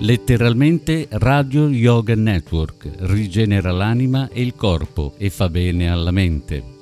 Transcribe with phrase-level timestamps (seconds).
[0.00, 6.77] Letteralmente Radio Yoga Network rigenera l'anima e il corpo e fa bene alla mente.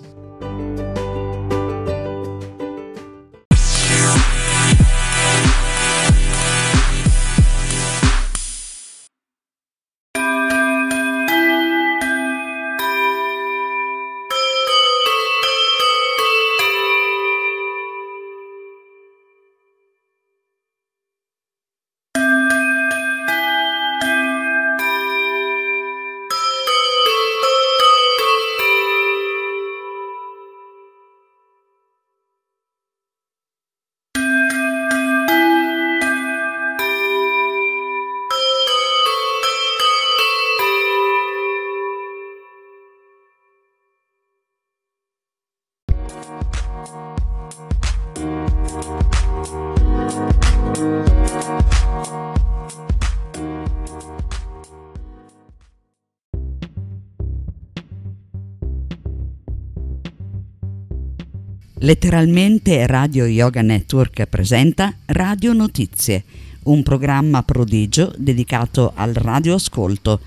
[62.07, 66.23] Letteralmente Radio Yoga Network presenta Radio Notizie,
[66.67, 70.21] un programma prodigio dedicato al radioascolto,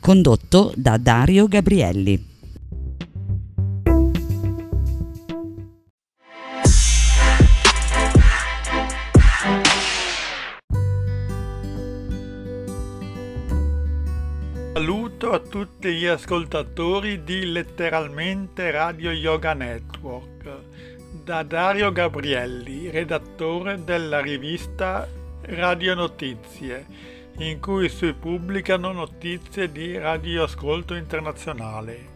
[0.00, 2.26] condotto da Dario Gabrielli.
[14.74, 20.69] Saluto a tutti gli ascoltatori di Letteralmente Radio Yoga Network
[21.30, 25.08] da Dario Gabrielli, redattore della rivista
[25.42, 26.84] Radio Notizie,
[27.36, 32.08] in cui si pubblicano notizie di radioascolto internazionale.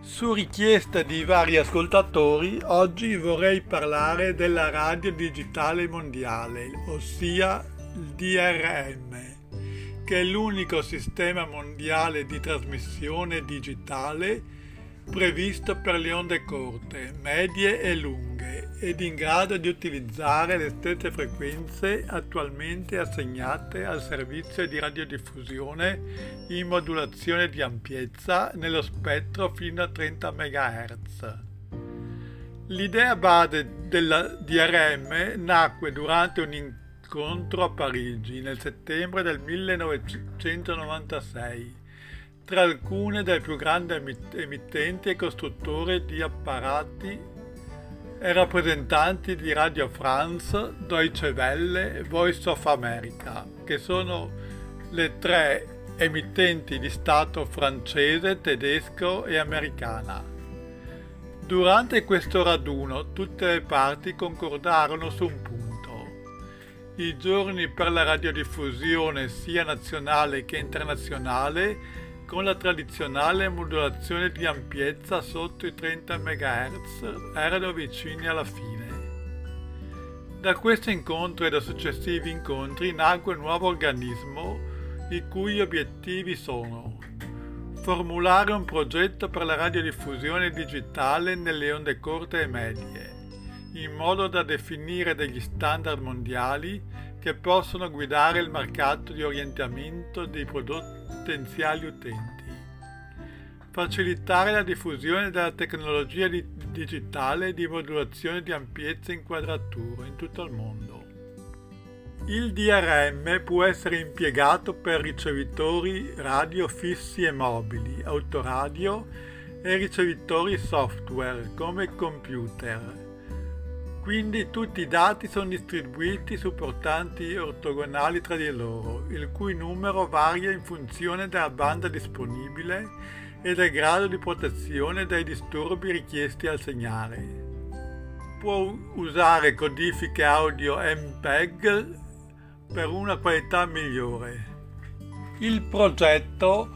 [0.00, 10.04] Su richiesta di vari ascoltatori, oggi vorrei parlare della radio digitale mondiale, ossia il DRM,
[10.04, 14.61] che è l'unico sistema mondiale di trasmissione digitale
[15.12, 21.10] previsto per le onde corte, medie e lunghe ed in grado di utilizzare le stesse
[21.10, 26.00] frequenze attualmente assegnate al servizio di radiodiffusione
[26.48, 31.38] in modulazione di ampiezza nello spettro fino a 30 MHz.
[32.68, 41.80] L'idea base della DRM nacque durante un incontro a Parigi nel settembre del 1996
[42.44, 43.94] tra alcune delle più grandi
[44.34, 47.30] emittenti e costruttori di apparati
[48.18, 54.30] e rappresentanti di Radio France, Deutsche Welle e Voice of America, che sono
[54.90, 55.66] le tre
[55.96, 60.22] emittenti di Stato francese, tedesco e americana.
[61.44, 65.60] Durante questo raduno tutte le parti concordarono su un punto.
[66.96, 72.01] I giorni per la radiodiffusione sia nazionale che internazionale
[72.32, 78.86] con la tradizionale modulazione di ampiezza sotto i 30 MHz erano vicini alla fine.
[80.40, 84.58] Da questo incontro e da successivi incontri nacque un nuovo organismo
[85.10, 86.98] i cui obiettivi sono
[87.82, 93.10] formulare un progetto per la radiodiffusione digitale nelle onde corte e medie,
[93.74, 96.82] in modo da definire degli standard mondiali
[97.22, 102.42] che possono guidare il mercato di orientamento dei potenziali utenti.
[103.70, 110.42] Facilitare la diffusione della tecnologia di digitale di modulazione di ampiezza e inquadratura in tutto
[110.42, 111.04] il mondo.
[112.26, 119.06] Il DRM può essere impiegato per ricevitori radio fissi e mobili, autoradio
[119.62, 123.01] e ricevitori software come computer
[124.02, 130.08] quindi tutti i dati sono distribuiti su portanti ortogonali tra di loro, il cui numero
[130.08, 132.90] varia in funzione della banda disponibile
[133.42, 137.70] e del grado di protezione dai disturbi richiesti al segnale.
[138.40, 141.98] Può usare codifiche audio MPEG
[142.74, 144.46] per una qualità migliore.
[145.38, 146.68] Il progetto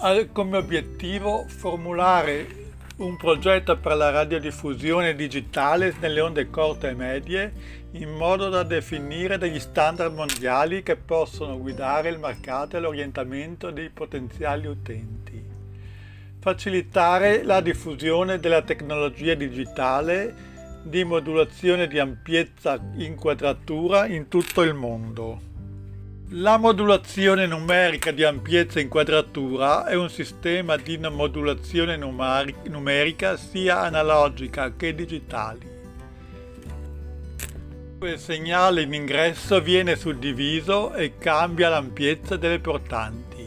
[0.00, 2.65] ha come obiettivo formulare
[2.96, 7.52] un progetto per la radiodiffusione digitale nelle onde corte e medie
[7.92, 13.90] in modo da definire degli standard mondiali che possono guidare il mercato e l'orientamento dei
[13.90, 15.44] potenziali utenti.
[16.38, 25.55] Facilitare la diffusione della tecnologia digitale di modulazione di ampiezza inquadratura in tutto il mondo.
[26.30, 34.74] La modulazione numerica di ampiezza e inquadratura è un sistema di modulazione numerica sia analogica
[34.74, 35.70] che digitali.
[38.02, 43.46] Il segnale in ingresso viene suddiviso e cambia l'ampiezza delle portanti.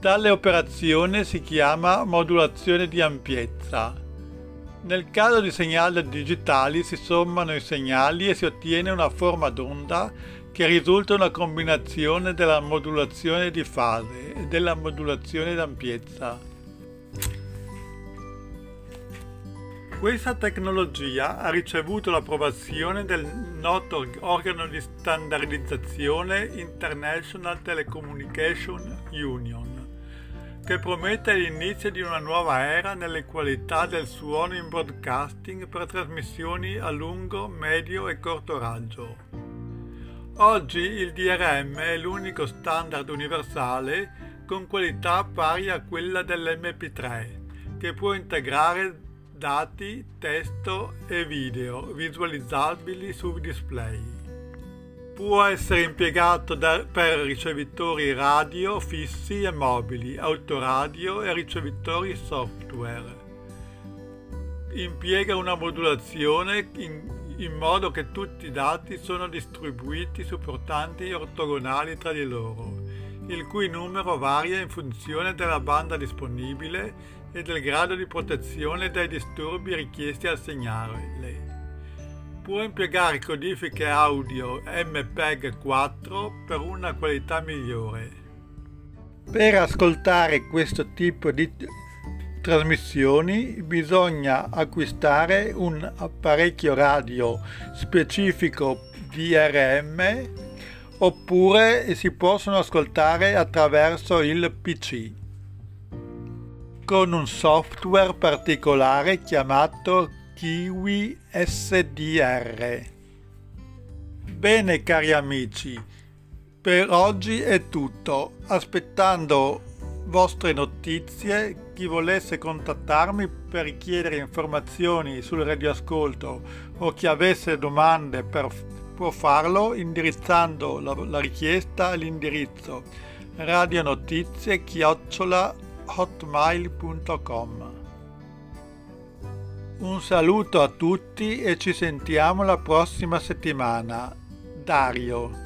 [0.00, 3.94] Tale operazione si chiama modulazione di ampiezza.
[4.86, 10.12] Nel caso di segnali digitali si sommano i segnali e si ottiene una forma d'onda
[10.56, 16.40] che risulta una combinazione della modulazione di fase e della modulazione d'ampiezza.
[20.00, 29.88] Questa tecnologia ha ricevuto l'approvazione del noto organo di standardizzazione International Telecommunication Union,
[30.64, 36.78] che promette l'inizio di una nuova era nelle qualità del suono in broadcasting per trasmissioni
[36.78, 39.55] a lungo, medio e corto raggio.
[40.38, 48.12] Oggi il DRM è l'unico standard universale con qualità pari a quella dell'MP3, che può
[48.12, 49.00] integrare
[49.32, 53.98] dati, testo e video visualizzabili su display.
[55.14, 63.24] Può essere impiegato da, per ricevitori radio fissi e mobili, autoradio e ricevitori software.
[64.74, 66.70] Impiega una modulazione
[67.38, 72.80] in modo che tutti i dati sono distribuiti su portanti ortogonali tra di loro,
[73.26, 79.08] il cui numero varia in funzione della banda disponibile e del grado di protezione dai
[79.08, 81.44] disturbi richiesti al segnale.
[82.42, 88.24] Può impiegare codifiche audio MPEG 4 per una qualità migliore.
[89.30, 91.52] Per ascoltare questo tipo di
[92.46, 97.40] trasmissioni bisogna acquistare un apparecchio radio
[97.74, 98.82] specifico
[99.12, 100.30] DRM
[100.98, 105.10] oppure si possono ascoltare attraverso il PC
[106.84, 112.80] con un software particolare chiamato Kiwi SDR.
[114.30, 115.82] Bene cari amici,
[116.60, 118.34] per oggi è tutto.
[118.46, 119.62] Aspettando
[120.04, 126.40] vostre notizie, chi volesse contattarmi per richiedere informazioni sul radioascolto
[126.78, 128.48] o chi avesse domande per,
[128.94, 132.82] può farlo indirizzando la, la richiesta all'indirizzo
[133.36, 137.72] radionotizie chiocciola hotmail.com.
[139.78, 144.16] Un saluto a tutti e ci sentiamo la prossima settimana.
[144.64, 145.45] Dario.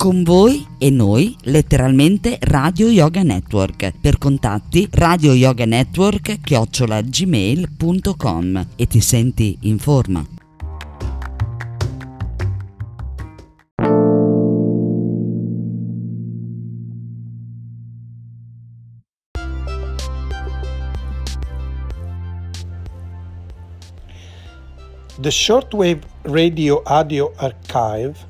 [0.00, 3.92] Con voi e noi, letteralmente Radio Yoga Network.
[4.00, 10.26] Per contatti Radio Yoga Network chiocciolagmail.com e ti senti in forma.
[25.20, 28.29] The Shortwave Radio Audio Archive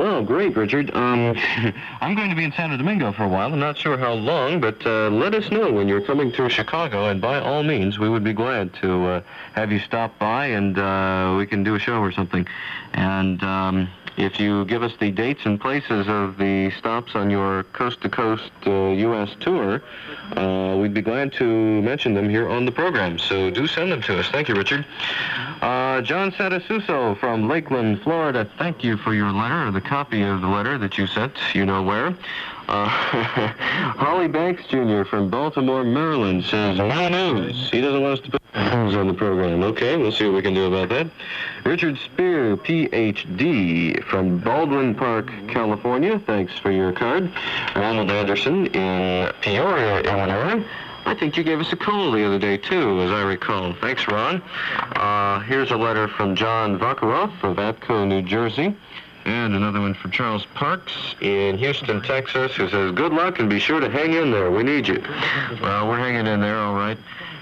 [0.00, 0.90] Well, great, Richard.
[0.96, 1.36] Um,
[2.00, 3.52] I'm going to be in Santo Domingo for a while.
[3.52, 7.08] I'm not sure how long, but uh, let us know when you're coming through Chicago,
[7.10, 10.78] and by all means, we would be glad to uh, have you stop by and
[10.78, 12.46] uh, we can do a show or something.
[12.94, 17.62] And um, if you give us the dates and places of the stops on your
[17.72, 19.30] coast-to-coast uh, U.S.
[19.40, 19.82] tour,
[20.36, 21.44] uh, we'd be glad to
[21.80, 23.18] mention them here on the program.
[23.18, 24.28] So do send them to us.
[24.28, 24.84] Thank you, Richard.
[25.62, 28.48] Uh, John Satasuso from Lakeland, Florida.
[28.58, 31.32] Thank you for your letter, the copy of the letter that you sent.
[31.54, 32.14] You know where.
[32.70, 32.86] Uh,
[33.98, 35.02] Holly Banks Jr.
[35.02, 37.68] from Baltimore, Maryland says, no news.
[37.68, 39.64] He doesn't want us to put news on the program.
[39.64, 41.08] Okay, we'll see what we can do about that.
[41.64, 43.94] Richard Spear, Ph.D.
[44.02, 46.20] from Baldwin Park, California.
[46.20, 47.32] Thanks for your card.
[47.74, 50.64] Ronald Anderson in Peoria, Illinois.
[51.06, 53.72] I think you gave us a call the other day, too, as I recall.
[53.80, 54.40] Thanks, Ron.
[54.76, 58.76] Uh, here's a letter from John Vakuroff of Atco, New Jersey.
[59.24, 63.58] And another one from Charles Parks in Houston, Texas, who says, Good luck and be
[63.58, 64.50] sure to hang in there.
[64.50, 65.02] We need you.
[65.60, 66.96] Well, we're hanging in there, all right.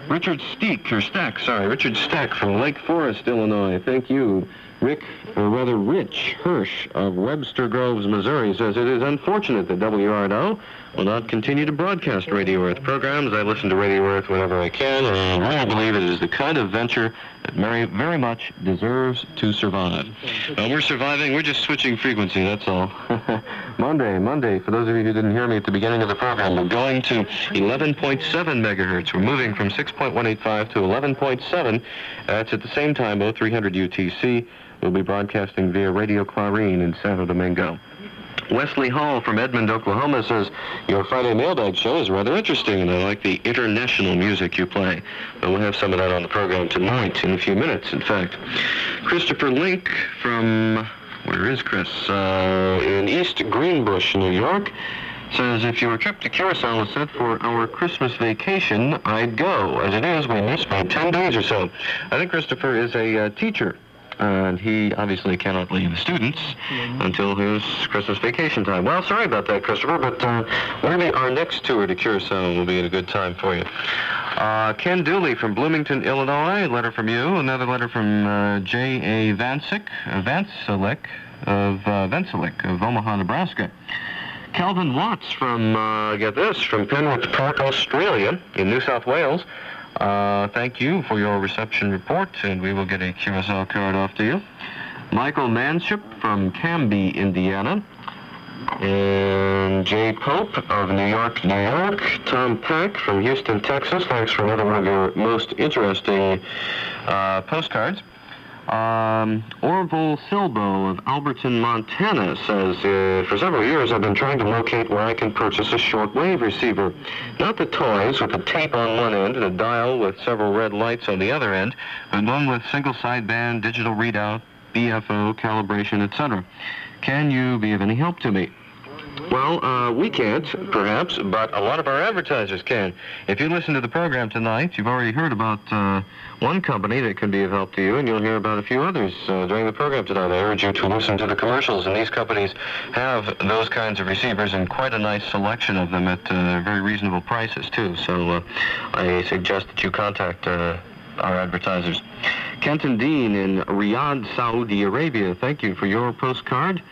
[0.08, 3.78] Richard Steek, or Stack, sorry, Richard Stack from Lake Forest, Illinois.
[3.78, 4.48] Thank you.
[4.80, 5.04] Rick,
[5.38, 10.58] or rather Rich Hirsch of Webster Groves, Missouri, says it is unfortunate that WRNO
[10.96, 13.32] will not continue to broadcast Radio Earth programs.
[13.32, 16.58] I listen to Radio Earth whenever I can, and I believe it is the kind
[16.58, 20.06] of venture that very, very much deserves to survive.
[20.56, 21.34] Well, we're surviving.
[21.34, 22.90] We're just switching frequency, that's all.
[23.78, 26.16] Monday, Monday, for those of you who didn't hear me at the beginning of the
[26.16, 29.14] program, we're going to 11.7 megahertz.
[29.14, 31.82] We're moving from 6.185 to 11.7.
[32.26, 34.44] That's at the same time, 0300 UTC.
[34.80, 37.78] We'll be broadcasting via Radio Clarin in Santo Domingo.
[38.50, 40.50] Wesley Hall from Edmond, Oklahoma says,
[40.88, 45.02] Your Friday mailbag show is rather interesting, and I like the international music you play.
[45.42, 48.00] And we'll have some of that on the program tonight, in a few minutes, in
[48.00, 48.36] fact.
[49.04, 49.90] Christopher Link
[50.22, 50.88] from,
[51.24, 51.88] where is Chris?
[52.08, 54.72] Uh, in East Greenbush, New York,
[55.34, 59.80] says, If your trip to Curacao was set for our Christmas vacation, I'd go.
[59.80, 61.68] As it is, we missed by 10 days or so.
[62.10, 63.76] I think Christopher is a uh, teacher
[64.18, 66.38] and he obviously cannot leave the students
[66.70, 68.84] until his Christmas vacation time.
[68.84, 70.44] Well, sorry about that, Christopher, but uh,
[70.82, 73.64] maybe our next tour to Curacao will be at a good time for you.
[74.38, 77.36] Uh, Ken Dooley from Bloomington, Illinois, a letter from you.
[77.36, 79.34] Another letter from uh, J.A.
[79.34, 80.98] Vancic, uh, Vancilik
[81.46, 83.70] of uh, Vancilik of Omaha, Nebraska.
[84.52, 89.44] Calvin Watts from, uh, get this, from Penrith Park, Australia, in New South Wales.
[89.98, 94.14] Uh, thank you for your reception report, and we will get a Curacao card off
[94.14, 94.42] to you.
[95.10, 97.82] Michael Manship from Canby, Indiana.
[98.80, 102.02] And Jay Pope of New York, New York.
[102.26, 104.04] Tom Pack from Houston, Texas.
[104.06, 106.40] Thanks for another one of your most interesting
[107.06, 108.02] uh, postcards.
[108.68, 114.44] Um, Orville Silbo of Alberton, Montana says, uh, for several years I've been trying to
[114.44, 116.92] locate where I can purchase a shortwave receiver.
[117.40, 120.74] Not the toys with a tape on one end and a dial with several red
[120.74, 121.74] lights on the other end,
[122.12, 124.42] but one with single sideband, digital readout,
[124.74, 126.44] BFO, calibration, etc.
[127.00, 128.50] Can you be of any help to me?
[129.30, 132.94] Well, uh, we can't, perhaps, but a lot of our advertisers can.
[133.26, 136.02] If you listen to the program tonight, you've already heard about uh,
[136.38, 138.80] one company that can be of help to you, and you'll hear about a few
[138.80, 140.30] others uh, during the program tonight.
[140.30, 142.54] I urge you to listen to the commercials, and these companies
[142.92, 146.80] have those kinds of receivers and quite a nice selection of them at uh, very
[146.80, 147.96] reasonable prices, too.
[147.96, 148.42] So uh,
[148.94, 150.78] I suggest that you contact uh,
[151.18, 152.00] our advertisers.
[152.60, 156.82] Kenton Dean in Riyadh, Saudi Arabia, thank you for your postcard.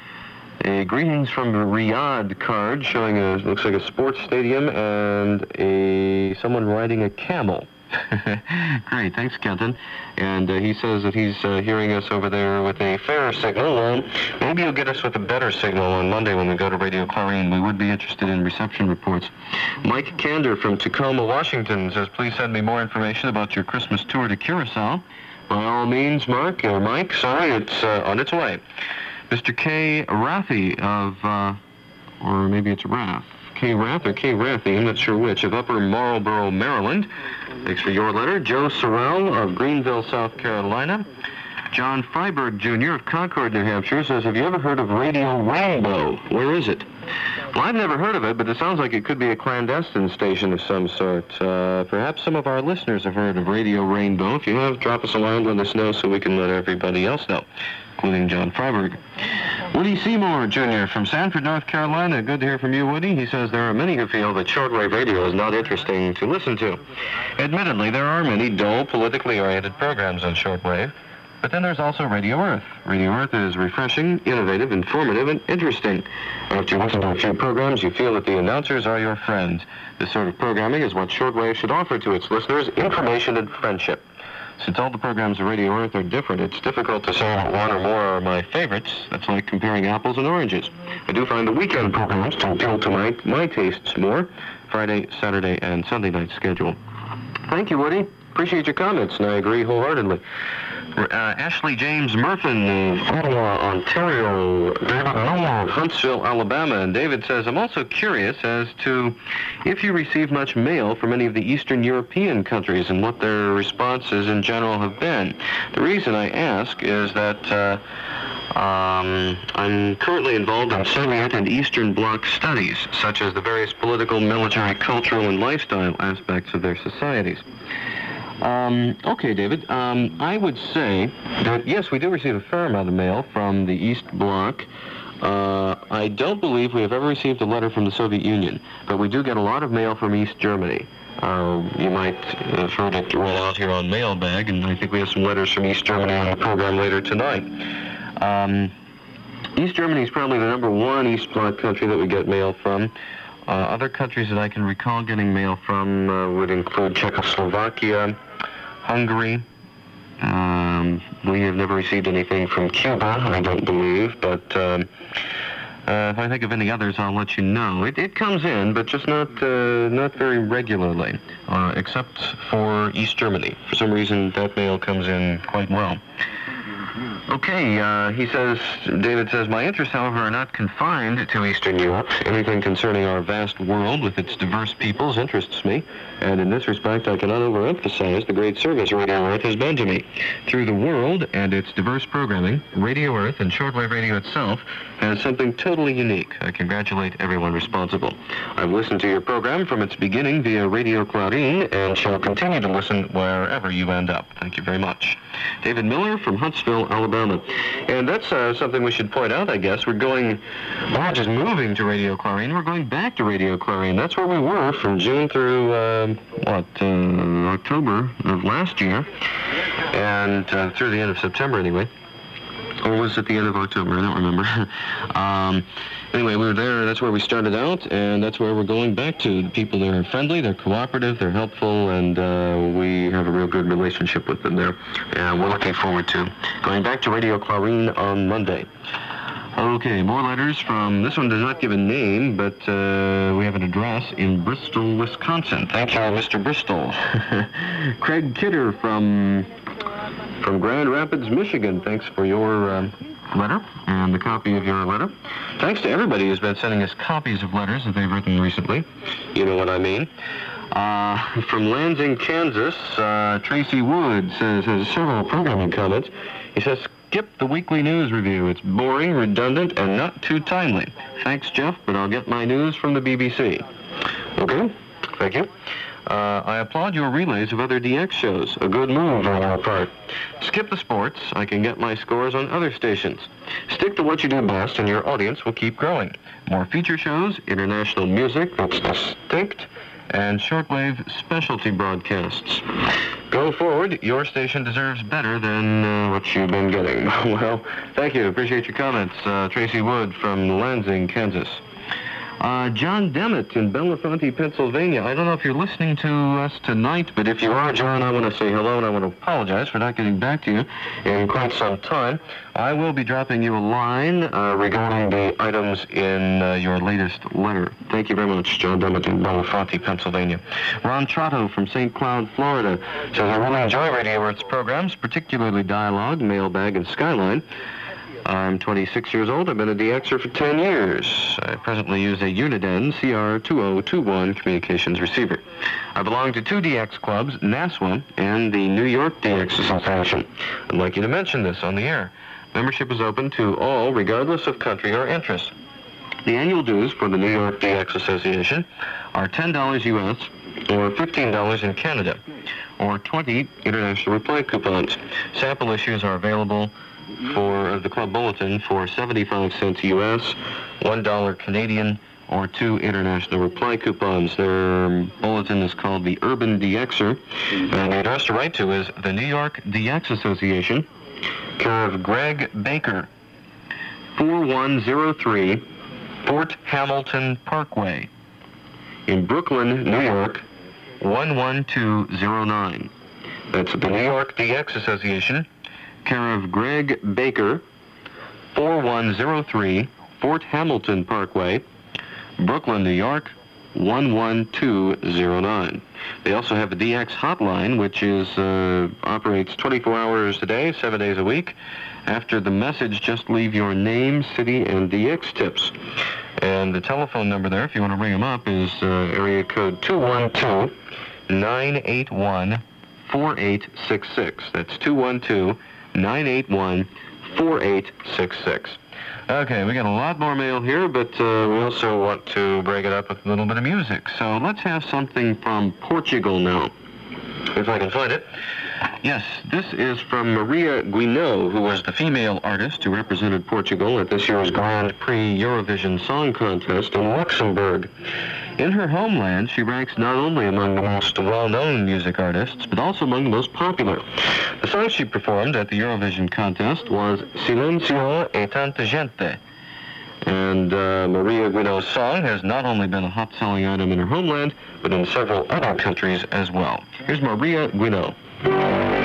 [0.67, 6.65] A greetings from Riyadh card showing a looks like a sports stadium and a someone
[6.65, 7.69] riding a camel.
[8.87, 9.79] Great, thanks, Kenton.
[10.17, 13.79] And uh, he says that he's uh, hearing us over there with a fair signal.
[13.79, 16.77] Um, maybe you'll get us with a better signal on Monday when we go to
[16.77, 17.53] Radio Clarin.
[17.53, 19.29] We would be interested in reception reports.
[19.85, 24.27] Mike Kander from Tacoma, Washington says, please send me more information about your Christmas tour
[24.27, 25.01] to Curacao.
[25.49, 28.59] By all means, Mark, or Mike, sorry, it's uh, on its way.
[29.31, 29.57] Mr.
[29.57, 30.05] K.
[30.09, 31.55] Rathy of, uh,
[32.25, 33.25] or maybe it's Rath.
[33.55, 33.75] K.
[33.75, 34.35] Rath or K.
[34.35, 37.09] Rathy, I'm not sure which, of Upper Marlboro, Maryland.
[37.65, 38.39] Thanks for your letter.
[38.39, 41.07] Joe Sorrell of Greenville, South Carolina.
[41.73, 42.93] John Freiberg Jr.
[42.93, 46.17] of Concord, New Hampshire says, have you ever heard of Radio Rainbow?
[46.29, 46.85] Where is it?
[47.55, 50.09] Well, I've never heard of it, but it sounds like it could be a clandestine
[50.11, 51.25] station of some sort.
[51.41, 54.37] Uh, perhaps some of our listeners have heard of Radio Rainbow.
[54.37, 57.07] If you have, drop us a line, let us know so we can let everybody
[57.07, 57.45] else know,
[57.97, 58.97] including John Freiberg.
[59.75, 60.87] Woody Seymour Jr.
[60.87, 62.23] from Sanford, North Carolina.
[62.23, 63.15] Good to hear from you, Woody.
[63.15, 66.57] He says there are many who feel that shortwave radio is not interesting to listen
[66.59, 66.79] to.
[67.39, 70.93] Admittedly, there are many dull, politically oriented programs on shortwave.
[71.43, 72.65] But then there's also Radio Earth.
[72.87, 76.03] Radio Earth is refreshing, innovative, informative, and interesting.
[76.51, 79.63] After you listen to a few programs, you feel that the announcers are your friends.
[79.99, 84.03] This sort of programming is what shortwave should offer to its listeners, information and friendship.
[84.65, 87.71] Since all the programs of Radio Earth are different, it's difficult to say that one
[87.71, 88.93] or more are my favorites.
[89.11, 90.71] That's like comparing apples and oranges.
[91.07, 94.29] I do find the weekend programs to appeal to my, my tastes more.
[94.71, 96.75] Friday, Saturday, and Sunday night schedule.
[97.49, 98.07] Thank you, Woody.
[98.33, 100.21] Appreciate your comments, and I agree wholeheartedly.
[100.97, 104.73] Uh, Ashley James Murphin of Ottawa, Ontario.
[104.75, 105.07] David
[105.69, 106.77] Huntsville, Alabama.
[106.81, 109.15] And David says, I'm also curious as to
[109.67, 113.53] if you receive much mail from any of the Eastern European countries and what their
[113.53, 115.37] responses in general have been.
[115.75, 117.79] The reason I ask is that uh,
[118.57, 124.19] Um, I'm currently involved in Soviet and Eastern Bloc studies, such as the various political,
[124.19, 127.39] military, cultural, and lifestyle aspects of their societies.
[128.43, 129.69] Um, okay, David.
[129.71, 131.11] Um, I would say
[131.43, 134.65] that yes, we do receive a fair amount of mail from the East Bloc.
[135.23, 138.99] Uh, I don't believe we have ever received a letter from the Soviet Union, but
[138.99, 140.87] we do get a lot of mail from East Germany.
[141.21, 144.99] Uh, you might have heard it roll out here on Mailbag, and I think we
[144.99, 147.43] have some letters from East Germany on the program later tonight.
[148.21, 148.71] Um,
[149.57, 152.93] East Germany is probably the number one East Bloc country that we get mail from.
[153.49, 158.15] Uh, other countries that I can recall getting mail from uh, would include Czechoslovakia,
[158.87, 159.43] Hungary.
[160.23, 164.89] Um, we have never received anything from Cuba, I don't believe, but um,
[165.89, 167.83] uh, if I think of any others, I'll let you know.
[167.83, 171.19] It, it comes in, but just not uh, not very regularly,
[171.49, 172.17] uh, except
[172.49, 173.57] for East Germany.
[173.69, 175.99] For some reason, that mail comes in quite well.
[177.29, 182.09] Okay, uh, he says, David says, my interests, however, are not confined to Eastern Europe.
[182.25, 185.83] Anything concerning our vast world with its diverse peoples interests me,
[186.21, 189.85] and in this respect, I cannot overemphasize the great service Radio Earth has been to
[189.85, 190.05] me.
[190.47, 194.61] Through the world and its diverse programming, Radio Earth and shortwave radio itself
[194.99, 196.33] has something totally unique.
[196.41, 198.15] I congratulate everyone responsible.
[198.57, 202.69] I've listened to your program from its beginning via Radio Clarin and shall continue to
[202.69, 204.27] listen wherever you end up.
[204.41, 205.19] Thank you very much.
[205.63, 207.41] David Miller from Huntsville, Alabama.
[207.89, 209.87] And that's uh, something we should point out, I guess.
[209.87, 210.41] We're going,
[210.91, 213.97] not just moving to Radio Clarin, we're going back to Radio Clarin.
[213.97, 216.87] That's where we were from June through, uh, what, uh,
[217.55, 219.07] October of last year,
[219.93, 221.89] and uh, through the end of September anyway.
[222.87, 223.99] Or was it the end of October?
[223.99, 224.69] I don't remember.
[225.19, 225.65] um,
[226.13, 226.85] anyway, we were there.
[226.85, 229.49] That's where we started out, and that's where we're going back to.
[229.51, 233.67] People there are friendly, they're cooperative, they're helpful, and uh, we have a real good
[233.67, 234.77] relationship with them there.
[235.15, 238.67] And we're looking forward to going back to Radio Clarin on Monday.
[239.59, 243.55] Okay, more letters from, this one does not give a name, but uh, we have
[243.55, 245.67] an address in Bristol, Wisconsin.
[245.67, 246.41] Thank you, Mr.
[246.41, 246.93] Bristol.
[248.01, 249.47] Craig Kidder from
[250.43, 251.81] from Grand Rapids, Michigan.
[251.81, 252.93] Thanks for your um,
[253.37, 255.11] letter and the copy of your letter.
[255.59, 258.85] Thanks to everybody who's been sending us copies of letters that they've written recently.
[259.35, 260.09] You know what I mean.
[260.73, 266.09] Uh, from Lansing, Kansas, uh, Tracy Wood says has several programming comments.
[266.55, 268.49] He says, skip the weekly news review.
[268.49, 270.87] It's boring, redundant, and not too timely.
[271.23, 273.65] Thanks, Jeff, but I'll get my news from the BBC.
[274.39, 274.73] Okay,
[275.19, 275.49] thank you.
[276.07, 278.57] Uh, I applaud your relays of other DX shows.
[278.61, 279.91] A good move on our part.
[280.41, 281.19] Skip the sports.
[281.33, 283.21] I can get my scores on other stations.
[283.71, 286.15] Stick to what you do best, and your audience will keep growing.
[286.49, 289.67] More feature shows, international music that's distinct,
[290.11, 292.63] and shortwave specialty broadcasts.
[293.31, 293.99] Go forward.
[294.03, 297.07] Your station deserves better than uh, what you've been getting.
[297.33, 297.65] well,
[297.97, 298.29] thank you.
[298.29, 299.15] Appreciate your comments.
[299.25, 301.49] Uh, Tracy Wood from Lansing, Kansas.
[302.41, 305.03] Uh, John Demmett in Bellefonte, Pennsylvania.
[305.03, 308.13] I don't know if you're listening to us tonight, but if you are, John, I
[308.13, 310.65] want to say hello and I want to apologize for not getting back to you
[311.11, 312.21] in quite some time.
[312.55, 317.35] I will be dropping you a line uh, regarding the items in uh, your latest
[317.35, 317.73] letter.
[317.91, 320.39] Thank you very much, John Demmett in Bellefonte, Pennsylvania.
[320.85, 321.95] Ron Trotto from St.
[321.95, 322.79] Cloud, Florida.
[323.09, 327.43] Says, I really enjoy Radio Earth's programs, particularly Dialogue, Mailbag, and Skyline.
[328.27, 329.49] I'm 26 years old.
[329.49, 331.39] I've been a DXer for 10 years.
[331.43, 335.39] I presently use a Uniden CR2021 communications receiver.
[335.95, 340.27] I belong to two DX clubs, NASWA and the New York DX Association.
[340.69, 342.11] I'd like you to mention this on the air.
[342.53, 345.53] Membership is open to all, regardless of country or interest.
[346.25, 348.65] The annual dues for the New York DX Association
[349.15, 350.17] are $10 U.S.
[350.71, 352.19] or $15 in Canada,
[352.81, 354.97] or 20 international reply coupons.
[355.33, 356.73] Sample issues are available
[357.35, 360.35] for the club bulletin for 75 cents US,
[360.81, 361.99] $1 Canadian,
[362.29, 364.37] or two international reply coupons.
[364.37, 367.19] Their bulletin is called the Urban DXer,
[367.53, 370.87] and the address to write to is the New York DX Association,
[371.59, 373.09] care of Greg Baker,
[374.19, 375.63] 4103
[376.27, 378.09] Fort Hamilton Parkway,
[379.07, 380.41] in Brooklyn, New York,
[381.01, 382.91] 11209.
[383.53, 385.47] That's the New York DX Association,
[386.07, 387.61] care of Greg Baker,
[388.55, 389.87] 4103
[390.21, 391.63] Fort Hamilton Parkway,
[392.39, 393.31] Brooklyn, New York,
[393.75, 395.83] 11209.
[396.25, 401.01] They also have a DX hotline, which is uh, operates 24 hours a day, seven
[401.01, 401.55] days a week.
[402.07, 405.73] After the message, just leave your name, city, and DX tips.
[406.39, 409.43] And the telephone number there, if you want to ring them up, is uh, area
[409.45, 410.71] code 212
[411.29, 412.63] 981
[413.11, 414.45] 4866.
[414.53, 415.59] That's 212
[415.97, 416.89] 981
[417.37, 418.71] 4866.
[419.29, 422.85] Okay, we got a lot more mail here, but uh, we also want to break
[422.85, 424.09] it up with a little bit of music.
[424.19, 426.71] So let's have something from Portugal now,
[427.57, 428.25] if I can find it.
[429.03, 434.11] Yes, this is from Maria Guinot, who was the female artist who represented Portugal at
[434.11, 437.89] this year's Grand Prix Eurovision Song Contest in Luxembourg.
[438.59, 443.05] In her homeland, she ranks not only among the most well-known music artists, but also
[443.05, 444.03] among the most popular.
[444.61, 449.37] The song she performed at the Eurovision contest was Silencio e Tanta Gente.
[450.23, 454.53] And uh, Maria Guinot's song has not only been a hot-selling item in her homeland,
[454.83, 456.83] but in several other countries as well.
[457.07, 457.69] Here's Maria
[458.43, 458.83] Guinot.
[458.91, 458.96] Quand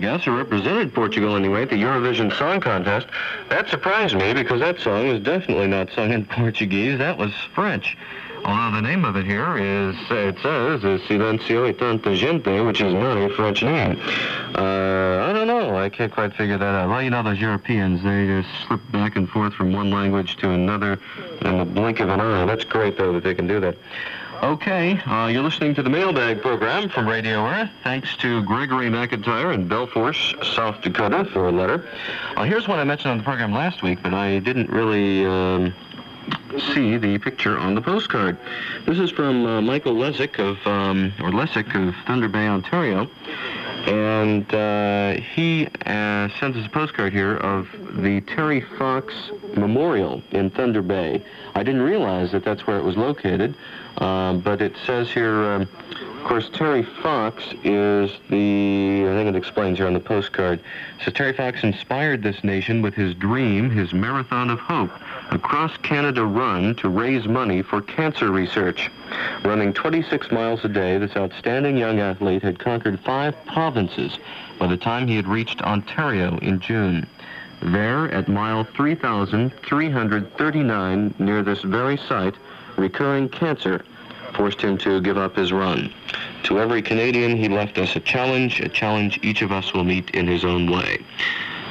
[0.00, 3.06] guess, or represented Portugal anyway at the Eurovision Song Contest.
[3.48, 6.98] That surprised me because that song was definitely not sung in Portuguese.
[6.98, 7.96] That was French.
[8.44, 12.94] Although the name of it here is, it says, Silencio e Tanta Gente, which is
[12.94, 14.00] not a French name.
[14.54, 15.76] Uh, I don't know.
[15.76, 16.88] I can't quite figure that out.
[16.88, 20.50] Well, you know, those Europeans, they just slip back and forth from one language to
[20.50, 20.98] another
[21.42, 22.46] in the blink of an eye.
[22.46, 23.76] That's great, though, that they can do that.
[24.42, 27.68] Okay, uh, you're listening to the Mailbag program from Radio Earth.
[27.84, 31.86] Thanks to Gregory McIntyre in Belforce, South Dakota, for a letter.
[32.36, 35.74] Uh, here's one I mentioned on the program last week, but I didn't really um,
[36.72, 38.38] see the picture on the postcard.
[38.86, 43.10] This is from uh, Michael Lesick of, um, or Lessick of Thunder Bay, Ontario.
[43.86, 47.68] And uh, he uh, sends us a postcard here of
[48.02, 49.14] the Terry Fox
[49.54, 51.22] Memorial in Thunder Bay.
[51.54, 53.54] I didn't realize that that's where it was located,
[53.98, 59.36] um, but it says here, um, of course, Terry Fox is the, I think it
[59.36, 60.60] explains here on the postcard.
[61.04, 64.90] So Terry Fox inspired this nation with his dream, his marathon of hope,
[65.30, 68.90] a cross-Canada run to raise money for cancer research.
[69.44, 74.18] Running 26 miles a day, this outstanding young athlete had conquered five provinces
[74.58, 77.06] by the time he had reached Ontario in June.
[77.62, 82.34] There, at mile 3,339 near this very site,
[82.76, 83.84] recurring cancer
[84.34, 85.92] forced him to give up his run.
[86.44, 90.10] To every Canadian, he left us a challenge, a challenge each of us will meet
[90.10, 91.04] in his own way.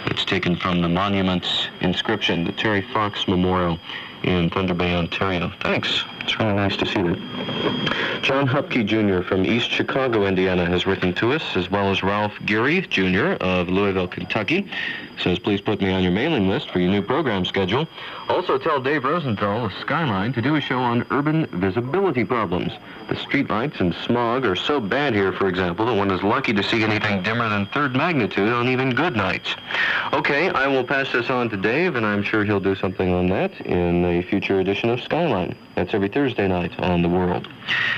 [0.05, 3.79] It's taken from the monument's inscription, the Terry Fox Memorial
[4.23, 5.51] in Thunder Bay, Ontario.
[5.61, 6.03] Thanks.
[6.21, 8.19] It's really nice to see that.
[8.21, 9.27] John Hupke Jr.
[9.27, 13.37] from East Chicago, Indiana, has written to us, as well as Ralph Geary Jr.
[13.41, 14.69] of Louisville, Kentucky.
[15.17, 17.87] Says, please put me on your mailing list for your new program schedule.
[18.29, 22.71] Also, tell Dave Rosenthal of Skyline to do a show on urban visibility problems.
[23.09, 26.63] The streetlights and smog are so bad here, for example, that one is lucky to
[26.63, 29.55] see anything dimmer than third magnitude on even good nights.
[30.13, 33.27] Okay, I will pass this on to Dave, and I'm sure he'll do something on
[33.27, 35.55] that in a future edition of Skyline.
[35.75, 37.47] That's Thursday night on The World.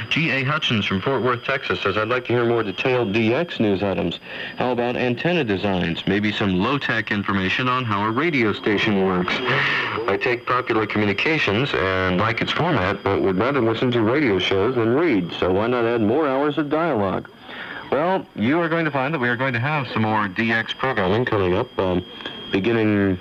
[0.09, 0.43] G.A.
[0.43, 4.20] Hutchins from Fort Worth, Texas says, I'd like to hear more detailed DX news items.
[4.57, 6.05] How about antenna designs?
[6.05, 9.34] Maybe some low-tech information on how a radio station works.
[10.07, 14.76] I take popular communications and like its format, but would rather listen to radio shows
[14.76, 17.30] than read, so why not add more hours of dialogue?
[17.91, 20.78] Well, you are going to find that we are going to have some more DX
[20.78, 22.05] programming coming up, um,
[22.51, 23.20] beginning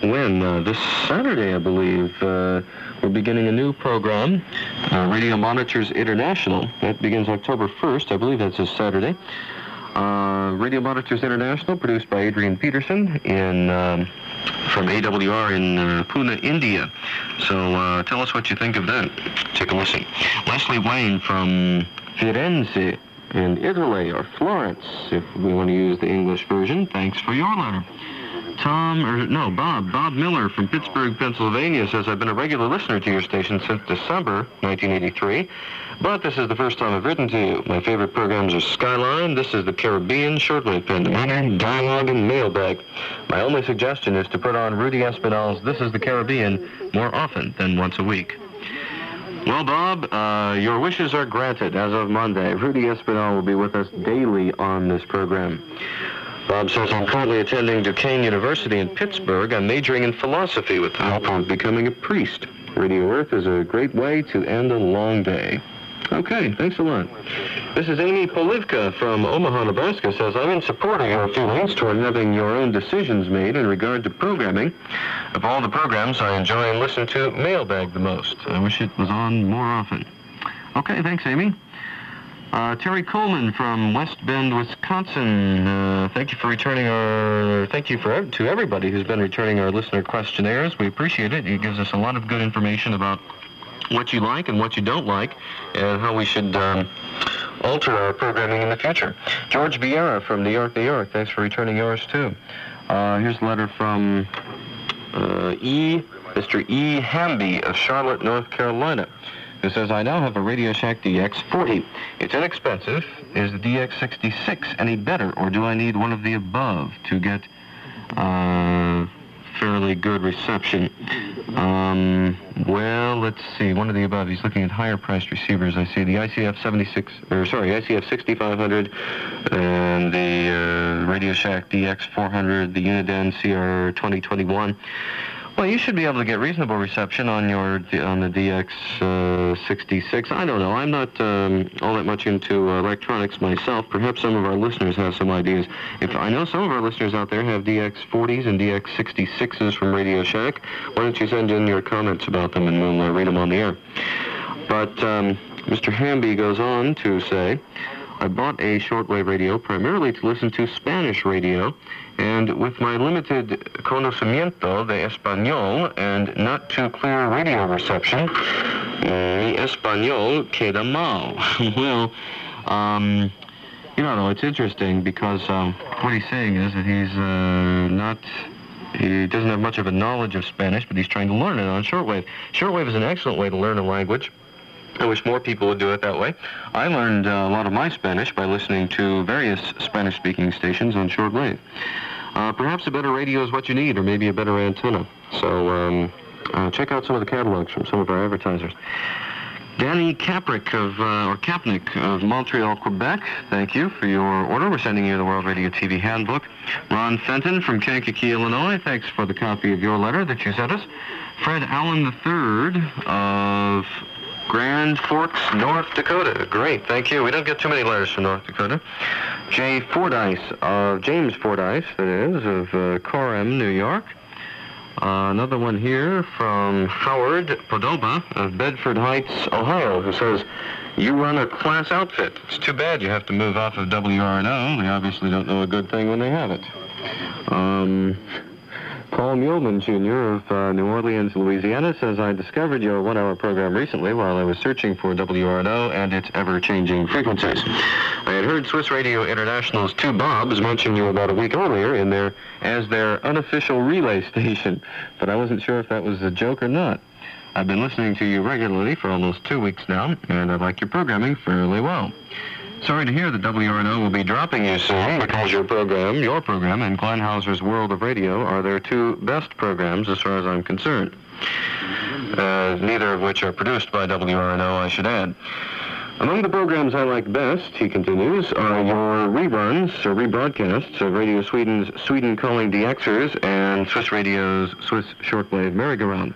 [0.00, 0.42] when?
[0.42, 2.14] Uh, this Saturday, I believe.
[2.22, 2.62] Uh,
[3.04, 4.42] we're beginning a new program,
[4.90, 6.66] uh, Radio Monitors International.
[6.80, 8.12] That begins October 1st.
[8.12, 9.14] I believe that's this Saturday.
[9.94, 14.06] Uh, Radio Monitors International, produced by Adrian Peterson in um,
[14.70, 16.90] from AWR in uh, Pune, India.
[17.40, 19.10] So uh, tell us what you think of that.
[19.54, 20.06] Take a listen.
[20.46, 21.86] Leslie Wayne from
[22.16, 22.98] Firenze
[23.34, 26.86] in Italy, or Florence, if we want to use the English version.
[26.86, 27.84] Thanks for your letter.
[28.58, 33.00] Tom, or no, Bob, Bob Miller from Pittsburgh, Pennsylvania says, I've been a regular listener
[33.00, 35.48] to your station since December 1983,
[36.00, 37.62] but this is the first time I've written to you.
[37.66, 42.80] My favorite programs are Skyline, This is the Caribbean, Shortwave Pandemonium, Dialogue, and Mailbag.
[43.28, 47.54] My only suggestion is to put on Rudy Espinal's This is the Caribbean more often
[47.58, 48.36] than once a week.
[49.46, 52.54] Well, Bob, uh, your wishes are granted as of Monday.
[52.54, 55.62] Rudy Espinal will be with us daily on this program.
[56.48, 59.52] Bob says, I'm currently attending Duquesne University in Pittsburgh.
[59.52, 62.46] I'm majoring in philosophy with the hope of becoming a priest.
[62.76, 65.60] Radio Earth is a great way to end a long day.
[66.12, 67.08] Okay, thanks a lot.
[67.74, 71.96] This is Amy Polivka from Omaha, Nebraska, says, I'm in support of your feelings toward
[71.96, 74.72] having your own decisions made in regard to programming.
[75.34, 78.36] Of all the programs, I enjoy and listen to Mailbag the most.
[78.46, 80.04] I wish it was on more often.
[80.76, 81.54] Okay, thanks, Amy.
[82.54, 85.66] Uh, Terry Coleman from West Bend, Wisconsin.
[85.66, 87.66] Uh, thank you for returning our.
[87.66, 90.78] Thank you for to everybody who's been returning our listener questionnaires.
[90.78, 91.48] We appreciate it.
[91.48, 93.18] It gives us a lot of good information about
[93.90, 95.36] what you like and what you don't like,
[95.74, 96.88] and how we should um,
[97.62, 99.16] alter our programming in the future.
[99.50, 101.10] George Vieira from New York, New York.
[101.10, 102.36] Thanks for returning yours too.
[102.88, 104.28] Uh, here's a letter from
[105.12, 106.04] uh, E.
[106.34, 106.64] Mr.
[106.70, 107.00] E.
[107.00, 109.08] Hamby of Charlotte, North Carolina
[109.64, 111.82] who says, I now have a Radio Shack DX40.
[112.20, 113.02] It's inexpensive.
[113.34, 117.40] Is the DX66 any better, or do I need one of the above to get
[118.14, 119.06] uh,
[119.58, 120.90] fairly good reception?
[121.56, 122.36] Um,
[122.68, 123.72] well, let's see.
[123.72, 124.28] One of the above.
[124.28, 125.78] He's looking at higher priced receivers.
[125.78, 128.92] I see the ICF 76, or sorry, ICF 6500
[129.50, 134.76] and the uh, Radio Shack DX 400, the Uniden CR 2021.
[135.56, 138.68] Well, you should be able to get reasonable reception on your on the DX
[139.00, 140.32] uh, 66.
[140.32, 140.72] I don't know.
[140.72, 143.88] I'm not um, all that much into uh, electronics myself.
[143.88, 145.66] Perhaps some of our listeners have some ideas.
[146.00, 149.76] If I know some of our listeners out there have DX 40s and DX 66s
[149.76, 150.60] from Radio Shack,
[150.94, 153.48] why don't you send in your comments about them and we'll uh, read them on
[153.48, 153.76] the air.
[154.68, 155.92] But um, Mr.
[155.92, 157.60] Hamby goes on to say.
[158.20, 161.74] I bought a shortwave radio primarily to listen to Spanish radio,
[162.18, 163.48] and with my limited
[163.82, 168.26] conocimiento de español and not too clear radio reception,
[169.02, 171.34] mi español queda mal.
[171.76, 172.12] well,
[172.66, 173.30] um,
[173.96, 178.18] you know, it's interesting because um, what he's saying is that he's uh, not
[178.94, 181.66] he doesn't have much of a knowledge of Spanish, but he's trying to learn it
[181.66, 182.24] on shortwave.
[182.52, 184.30] Shortwave is an excellent way to learn a language.
[185.00, 186.34] I wish more people would do it that way.
[186.72, 191.08] I learned uh, a lot of my Spanish by listening to various Spanish-speaking stations on
[191.08, 191.58] shortwave.
[192.34, 195.06] Uh, perhaps a better radio is what you need, or maybe a better antenna.
[195.40, 196.12] So um,
[196.52, 198.72] uh, check out some of the catalogs from some of our advertisers.
[199.78, 203.20] Danny Kaprick of, uh, or Kapnick of Montreal, Quebec,
[203.50, 204.70] thank you for your order.
[204.70, 206.44] We're sending you the World Radio TV Handbook.
[206.90, 210.70] Ron Fenton from Kankakee, Illinois, thanks for the copy of your letter that you sent
[210.70, 210.82] us.
[211.42, 213.84] Fred Allen III of
[214.48, 216.46] Grand Forks, North Dakota.
[216.48, 217.22] Great, thank you.
[217.22, 218.80] We don't get too many letters from North Dakota.
[219.50, 224.04] Jay Fordyce, uh, James Fordyce, that is, of uh, Coram, New York.
[225.02, 230.44] Uh, another one here from Howard Podoba of Bedford Heights, Ohio, who says,
[230.96, 232.38] you run a class outfit.
[232.46, 234.80] It's too bad you have to move off of WRNO.
[234.80, 236.60] They obviously don't know a good thing when they have it.
[237.48, 238.16] Um,
[239.14, 240.34] Paul Muleman Jr.
[240.34, 244.58] of uh, New Orleans, Louisiana says, I discovered your one-hour program recently while I was
[244.58, 247.62] searching for WRNO and its ever-changing frequencies.
[247.64, 252.10] I had heard Swiss Radio International's Two Bobs mention you about a week earlier in
[252.10, 254.82] their as their unofficial relay station,
[255.20, 257.00] but I wasn't sure if that was a joke or not.
[257.54, 260.90] I've been listening to you regularly for almost two weeks now, and I like your
[260.90, 262.12] programming fairly well.
[262.86, 266.82] Sorry to hear that WRNO will be dropping you soon because your program, your program,
[266.82, 270.62] and Glenn Hauser's World of Radio are their two best programs as far as I'm
[270.62, 271.16] concerned.
[272.36, 275.34] Uh, neither of which are produced by WRNO, I should add.
[276.20, 281.40] Among the programs I like best, he continues, are your reruns or rebroadcasts of Radio
[281.40, 286.34] Sweden's Sweden Calling DXers and Swiss Radio's Swiss Shortwave Merry-Go-Round.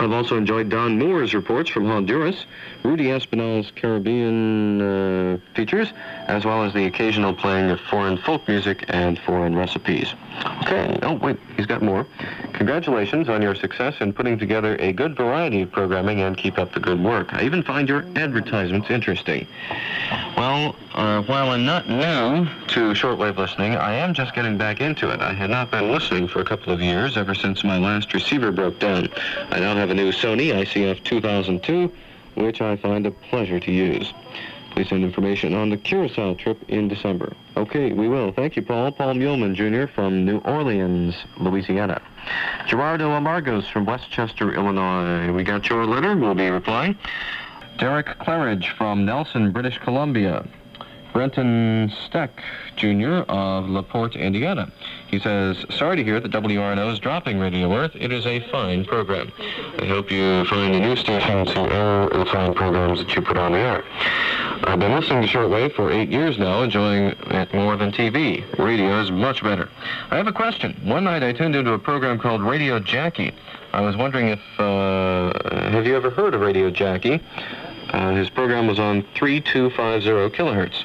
[0.00, 2.46] I've also enjoyed Don Moore's reports from Honduras,
[2.82, 5.92] Rudy Espinal's Caribbean uh, features,
[6.30, 10.14] as well as the occasional playing of foreign folk music and foreign recipes.
[10.62, 12.06] Okay, oh wait, he's got more.
[12.52, 16.72] Congratulations on your success in putting together a good variety of programming and keep up
[16.72, 17.34] the good work.
[17.34, 19.44] I even find your advertisements interesting.
[20.36, 25.10] Well, uh, while I'm not new to shortwave listening, I am just getting back into
[25.10, 25.20] it.
[25.20, 28.52] I had not been listening for a couple of years, ever since my last receiver
[28.52, 29.08] broke down.
[29.50, 31.92] I now have a new Sony ICF 2002,
[32.36, 34.12] which I find a pleasure to use.
[34.70, 37.32] Please send information on the Curacao trip in December.
[37.56, 38.32] Okay, we will.
[38.32, 38.92] Thank you, Paul.
[38.92, 39.92] Paul Muleman Jr.
[39.92, 42.00] from New Orleans, Louisiana.
[42.66, 45.32] Gerardo Amargos from Westchester, Illinois.
[45.32, 46.16] We got your letter.
[46.16, 46.96] We'll be replying.
[47.78, 50.46] Derek Claridge from Nelson, British Columbia.
[51.12, 52.30] Brenton Steck
[52.76, 53.24] Jr.
[53.28, 54.70] of LaPorte, Indiana.
[55.10, 57.90] He says, sorry to hear that WRNO is dropping Radio Earth.
[57.96, 59.32] It is a fine program.
[59.80, 63.36] I hope you find a new station to air the fine programs that you put
[63.36, 63.82] on the air.
[64.64, 68.44] I've been listening to shortwave for eight years now, enjoying it more than TV.
[68.56, 69.68] Radio is much better.
[70.10, 70.80] I have a question.
[70.84, 73.32] One night I tuned into a program called Radio Jackie.
[73.72, 75.32] I was wondering if, uh,
[75.70, 77.20] have you ever heard of Radio Jackie?
[77.88, 80.84] Uh, his program was on 3250 kilohertz.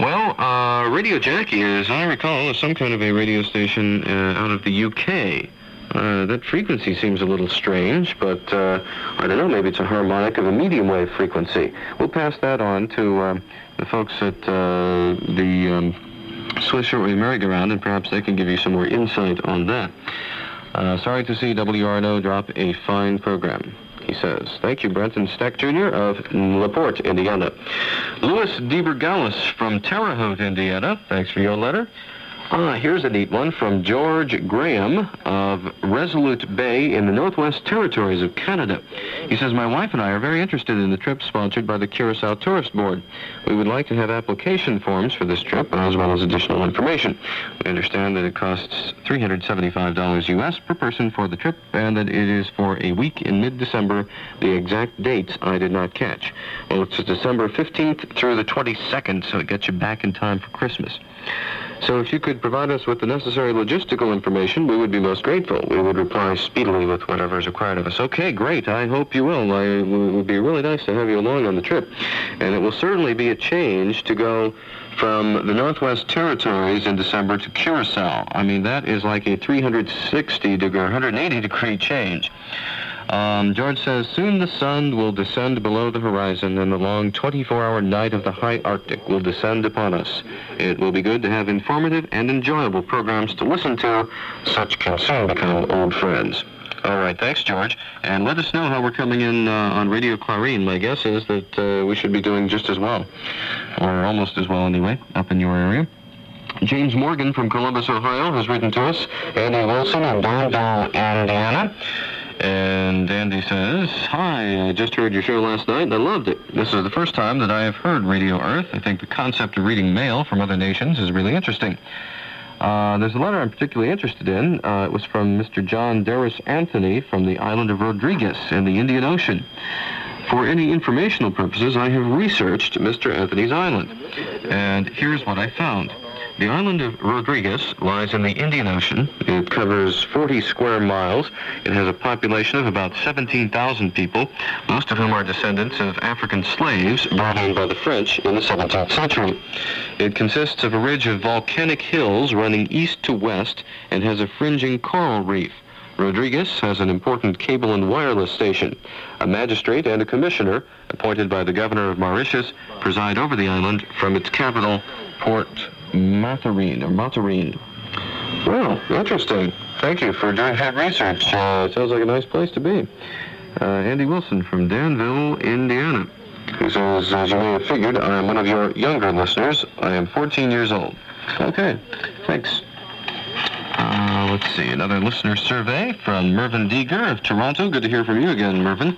[0.00, 4.32] Well, uh, Radio Jackie, as I recall, is some kind of a radio station uh,
[4.34, 5.50] out of the UK.
[5.94, 8.82] Uh, that frequency seems a little strange, but uh,
[9.18, 11.74] I don't know, maybe it's a harmonic of a medium wave frequency.
[11.98, 13.42] We'll pass that on to um,
[13.76, 18.56] the folks at uh, the um, Swiss Shortwave Merry-Go-Round, and perhaps they can give you
[18.56, 19.90] some more insight on that.
[20.74, 24.48] Uh, sorry to see WRNO drop a fine program he says.
[24.60, 25.86] Thank you, Brenton Steck Jr.
[25.86, 27.52] of LaPorte, Indiana.
[28.22, 31.00] Louis DeBergalis from Terre Haute, Indiana.
[31.08, 31.88] Thanks for your letter.
[32.52, 38.22] Ah, here's a neat one from George Graham of Resolute Bay in the Northwest Territories
[38.22, 38.82] of Canada.
[39.28, 41.86] He says, My wife and I are very interested in the trip sponsored by the
[41.86, 43.04] Curacao Tourist Board.
[43.46, 47.16] We would like to have application forms for this trip as well as additional information.
[47.64, 52.28] We understand that it costs $375 US per person for the trip and that it
[52.28, 54.06] is for a week in mid-December.
[54.40, 56.34] The exact dates I did not catch.
[56.68, 60.48] Well, it's December 15th through the 22nd, so it gets you back in time for
[60.48, 60.98] Christmas.
[61.82, 65.22] So if you could provide us with the necessary logistical information, we would be most
[65.22, 65.64] grateful.
[65.68, 67.98] We would reply speedily with whatever is required of us.
[67.98, 68.68] Okay, great.
[68.68, 69.52] I hope you will.
[69.52, 71.90] I, it would be really nice to have you along on the trip.
[72.38, 74.52] And it will certainly be a change to go
[74.98, 78.26] from the Northwest Territories in December to Curacao.
[78.32, 82.30] I mean, that is like a 360 degree, 180 degree change.
[83.10, 87.82] Um, George says, soon the sun will descend below the horizon and the long 24-hour
[87.82, 90.22] night of the high Arctic will descend upon us.
[90.58, 94.08] It will be good to have informative and enjoyable programs to listen to.
[94.44, 96.44] Such can soon become old friends.
[96.84, 97.76] All right, thanks, George.
[98.04, 100.64] And let us know how we're coming in uh, on Radio Clarin.
[100.64, 103.04] My guess is that uh, we should be doing just as well,
[103.78, 105.86] or almost as well anyway, up in your area.
[106.62, 109.06] James Morgan from Columbus, Ohio, has written to us.
[109.34, 111.74] Andy Wilson in Danville, Indiana.
[112.40, 116.38] And Andy says, Hi, I just heard your show last night and I loved it.
[116.54, 118.66] This is the first time that I have heard Radio Earth.
[118.72, 121.76] I think the concept of reading mail from other nations is really interesting.
[122.58, 124.64] Uh, there's a letter I'm particularly interested in.
[124.64, 125.62] Uh, it was from Mr.
[125.62, 129.44] John Darris Anthony from the island of Rodrigues in the Indian Ocean.
[130.30, 133.14] For any informational purposes, I have researched Mr.
[133.14, 133.90] Anthony's island.
[134.48, 135.92] And here's what I found.
[136.40, 139.10] The island of Rodrigues lies in the Indian Ocean.
[139.26, 141.30] It covers 40 square miles.
[141.66, 144.26] It has a population of about 17,000 people,
[144.66, 148.40] most of whom are descendants of African slaves brought in by the French in the
[148.40, 149.38] 17th century.
[149.98, 154.26] It consists of a ridge of volcanic hills running east to west and has a
[154.26, 155.52] fringing coral reef.
[155.98, 158.74] Rodrigues has an important cable and wireless station.
[159.20, 163.86] A magistrate and a commissioner, appointed by the governor of Mauritius, preside over the island
[163.98, 164.80] from its capital,
[165.20, 167.58] Port Mathurin, or Maturin.
[168.46, 169.52] Well, interesting.
[169.80, 171.32] Thank you for doing that research.
[171.32, 172.86] Uh, sounds like a nice place to be.
[173.60, 176.06] Uh, Andy Wilson from Danville, Indiana,
[176.58, 179.64] He says, as you may have figured, I am one of your younger listeners.
[179.78, 180.94] I am 14 years old.
[181.40, 181.78] Okay,
[182.26, 182.62] thanks.
[183.82, 187.70] Uh, let's see, another listener survey from Mervyn Deeger of Toronto.
[187.70, 188.94] Good to hear from you again, Mervyn.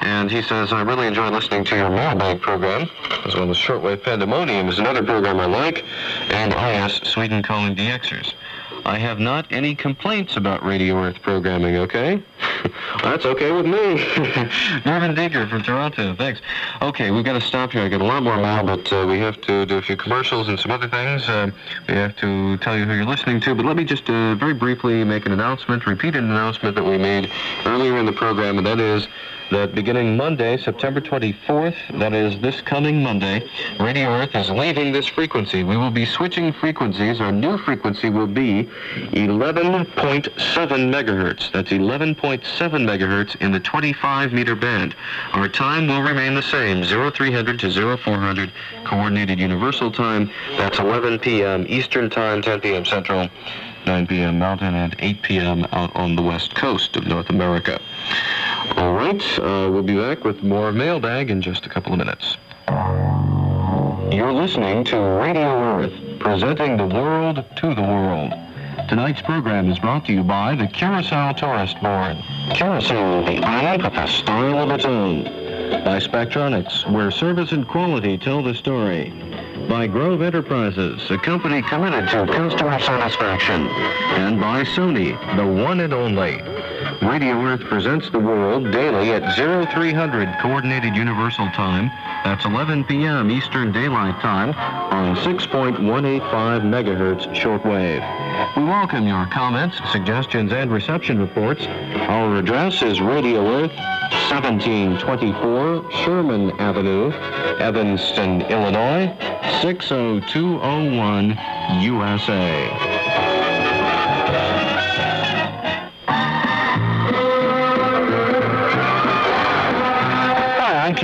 [0.00, 2.88] And he says, I really enjoy listening to your mailbag program,
[3.26, 5.84] as well as Shortwave Pandemonium is another program I like,
[6.30, 8.34] and I IS Sweden Calling DXers.
[8.84, 12.22] I have not any complaints about Radio Earth programming, okay?
[13.02, 13.72] That's okay with me.
[14.84, 16.40] Mervyn Deeger from Toronto, thanks.
[16.80, 17.82] Okay, we've got to stop here.
[17.82, 20.48] I got a lot more mail, but uh, we have to do a few commercials
[20.48, 21.28] and some other things.
[21.28, 21.50] Uh,
[21.88, 24.54] we have to tell you who you're listening to, but let me just uh, very
[24.54, 27.30] briefly make an announcement, repeat an announcement that we made
[27.64, 29.06] earlier in the program, and that is
[29.52, 33.46] that beginning Monday, September 24th, that is this coming Monday,
[33.78, 35.62] Radio Earth is leaving this frequency.
[35.62, 37.20] We will be switching frequencies.
[37.20, 38.64] Our new frequency will be
[39.12, 41.52] 11.7 megahertz.
[41.52, 44.94] That's 11.7 megahertz in the 25 meter band.
[45.32, 48.50] Our time will remain the same, 0300 to 0400
[48.84, 50.30] coordinated universal time.
[50.56, 51.66] That's 11 p.m.
[51.68, 52.86] Eastern time, 10 p.m.
[52.86, 53.28] Central.
[53.86, 54.38] 9 p.m.
[54.38, 55.66] Mountain and 8 p.m.
[55.72, 57.80] out on the west coast of North America.
[58.76, 62.36] All right, uh, we'll be back with more mailbag in just a couple of minutes.
[64.14, 68.32] You're listening to Radio Earth, presenting the world to the world.
[68.88, 72.16] Tonight's program is brought to you by the Curacao Tourist Board.
[72.54, 75.24] Curacao, the island with a style of its own.
[75.84, 79.12] By Spectronics, where service and quality tell the story.
[79.68, 83.66] By Grove Enterprises, a company committed to customer satisfaction.
[83.66, 86.40] And by Sony, the one and only.
[87.00, 91.90] Radio Earth presents the world daily at 0300 Coordinated Universal Time.
[92.24, 93.30] That's 11 p.m.
[93.30, 95.80] Eastern Daylight Time on 6.185
[96.62, 98.56] megahertz shortwave.
[98.56, 101.66] We welcome your comments, suggestions, and reception reports.
[101.66, 103.72] Our address is Radio Earth,
[104.30, 107.10] 1724 Sherman Avenue,
[107.58, 109.06] Evanston, Illinois,
[109.60, 111.36] 60201,
[111.82, 113.01] USA.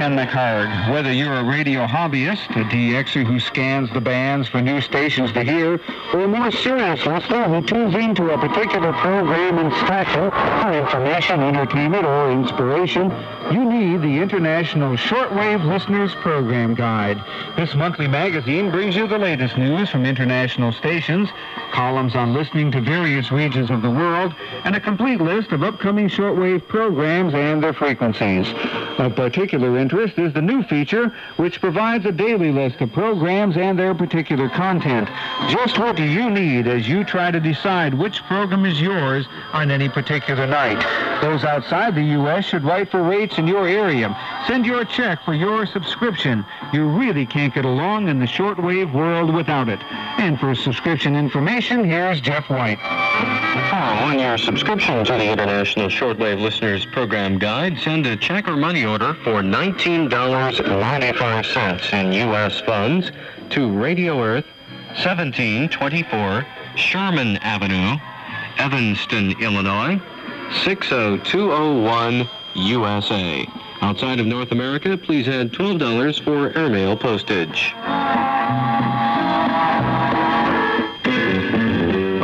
[0.09, 5.43] Whether you're a radio hobbyist, a DXer who scans the bands for new stations to
[5.45, 5.79] hear,
[6.15, 11.41] or a more serious listener who tunes into a particular program and special for information,
[11.41, 13.13] entertainment, or inspiration,
[13.53, 17.23] you need the International Shortwave Listeners Program Guide.
[17.59, 21.29] This monthly magazine brings you the latest news from international stations,
[21.73, 24.35] columns on listening to various regions of the world,
[24.65, 28.49] and a complete list of upcoming shortwave programs and their frequencies.
[28.99, 33.79] Of particular interest is the new feature, which provides a daily list of programs and
[33.79, 35.09] their particular content.
[35.49, 39.71] Just what do you need as you try to decide which program is yours on
[39.71, 40.79] any particular night?
[41.21, 42.45] Those outside the U.S.
[42.45, 44.17] should write for rates in your area.
[44.47, 46.45] Send your check for your subscription.
[46.73, 49.81] You really can't get along in the shortwave world without it.
[50.19, 52.79] And for subscription information, here's Jeff White.
[53.73, 58.85] On your subscription to the International Shortwave Listeners Program Guide, send a check or money
[58.85, 59.43] order for
[59.89, 62.61] $19.95 in U.S.
[62.61, 63.11] funds
[63.49, 64.45] to Radio Earth,
[64.89, 67.97] 1724 Sherman Avenue,
[68.59, 69.99] Evanston, Illinois,
[70.63, 73.49] 60201, USA.
[73.81, 77.73] Outside of North America, please add $12 for airmail postage.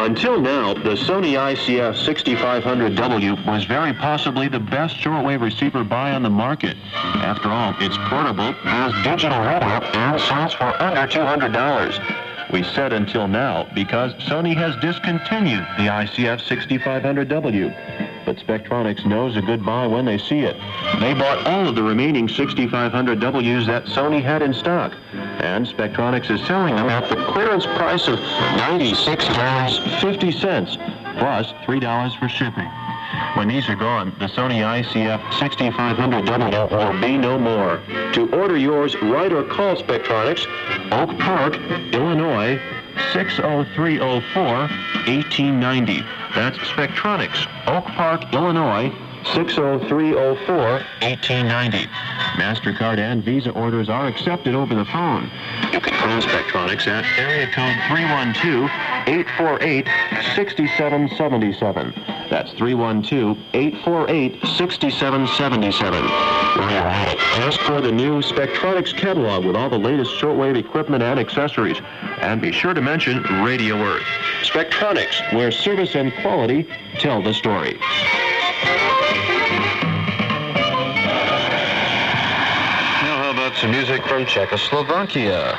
[0.04, 6.22] Until now, the Sony ICF 6500W was very possibly the best shortwave receiver buy on
[6.22, 6.76] the market.
[6.92, 12.33] After all, it's portable, has digital radio, and sells for under $200.
[12.54, 17.74] We said until now because Sony has discontinued the ICF 6500W.
[18.24, 20.56] But Spectronics knows a good buy when they see it.
[21.00, 24.94] They bought all of the remaining 6500Ws that Sony had in stock.
[25.12, 32.70] And Spectronics is selling them at the clearance price of $96.50, plus $3 for shipping.
[33.36, 37.80] When these are gone, the Sony ICF 6500W will be no more.
[38.12, 40.46] To order yours, write or call Spectronics,
[40.92, 41.56] Oak Park,
[41.92, 42.60] Illinois,
[43.12, 46.04] 60304 1890.
[46.34, 48.92] That's Spectronics, Oak Park, Illinois,
[49.32, 50.56] 60304
[51.00, 51.88] 1890.
[52.36, 55.30] MasterCard and Visa orders are accepted over the phone.
[55.72, 57.74] You can call Spectronics at area code
[59.06, 59.86] 848
[60.34, 61.94] 6777.
[62.30, 66.04] That's 312 848 6777.
[67.36, 71.80] Ask for the new Spectronics catalog with all the latest shortwave equipment and accessories.
[72.18, 74.04] And be sure to mention Radio Earth.
[74.42, 76.68] Spectronics, where service and quality
[76.98, 77.78] tell the story.
[83.68, 85.56] Music from Czechoslovakia?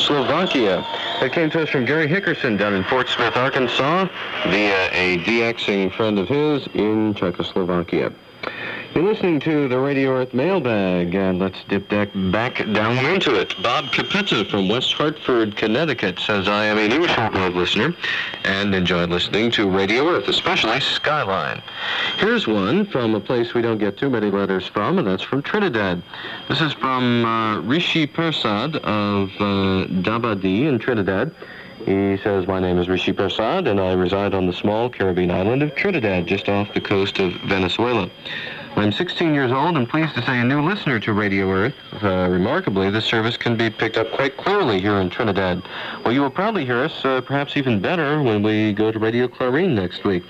[0.00, 0.82] Czechoslovakia.
[1.20, 4.08] That came to us from Gary Hickerson down in Fort Smith, Arkansas,
[4.44, 8.10] via a DXing friend of his in Czechoslovakia.
[8.94, 13.54] You're listening to the Radio Earth mailbag, and let's dip back, back down into it.
[13.62, 17.94] Bob Capetta from West Hartford, Connecticut says, I am a new shortwave listener
[18.44, 21.62] and enjoyed listening to Radio Earth, especially Skyline.
[22.18, 25.42] Here's one from a place we don't get too many letters from, and that's from
[25.42, 26.02] Trinidad.
[26.48, 31.34] This is from uh, Rishi Persad of uh, Dabadie in Trinidad.
[31.86, 35.62] He says, My name is Rishi Persad, and I reside on the small Caribbean island
[35.62, 38.10] of Trinidad, just off the coast of Venezuela.
[38.76, 41.74] I'm 16 years old and pleased to say a new listener to Radio Earth.
[42.02, 45.62] Uh, remarkably, this service can be picked up quite clearly here in Trinidad.
[46.04, 49.26] Well, you will probably hear us uh, perhaps even better when we go to Radio
[49.26, 50.22] Clarin next week.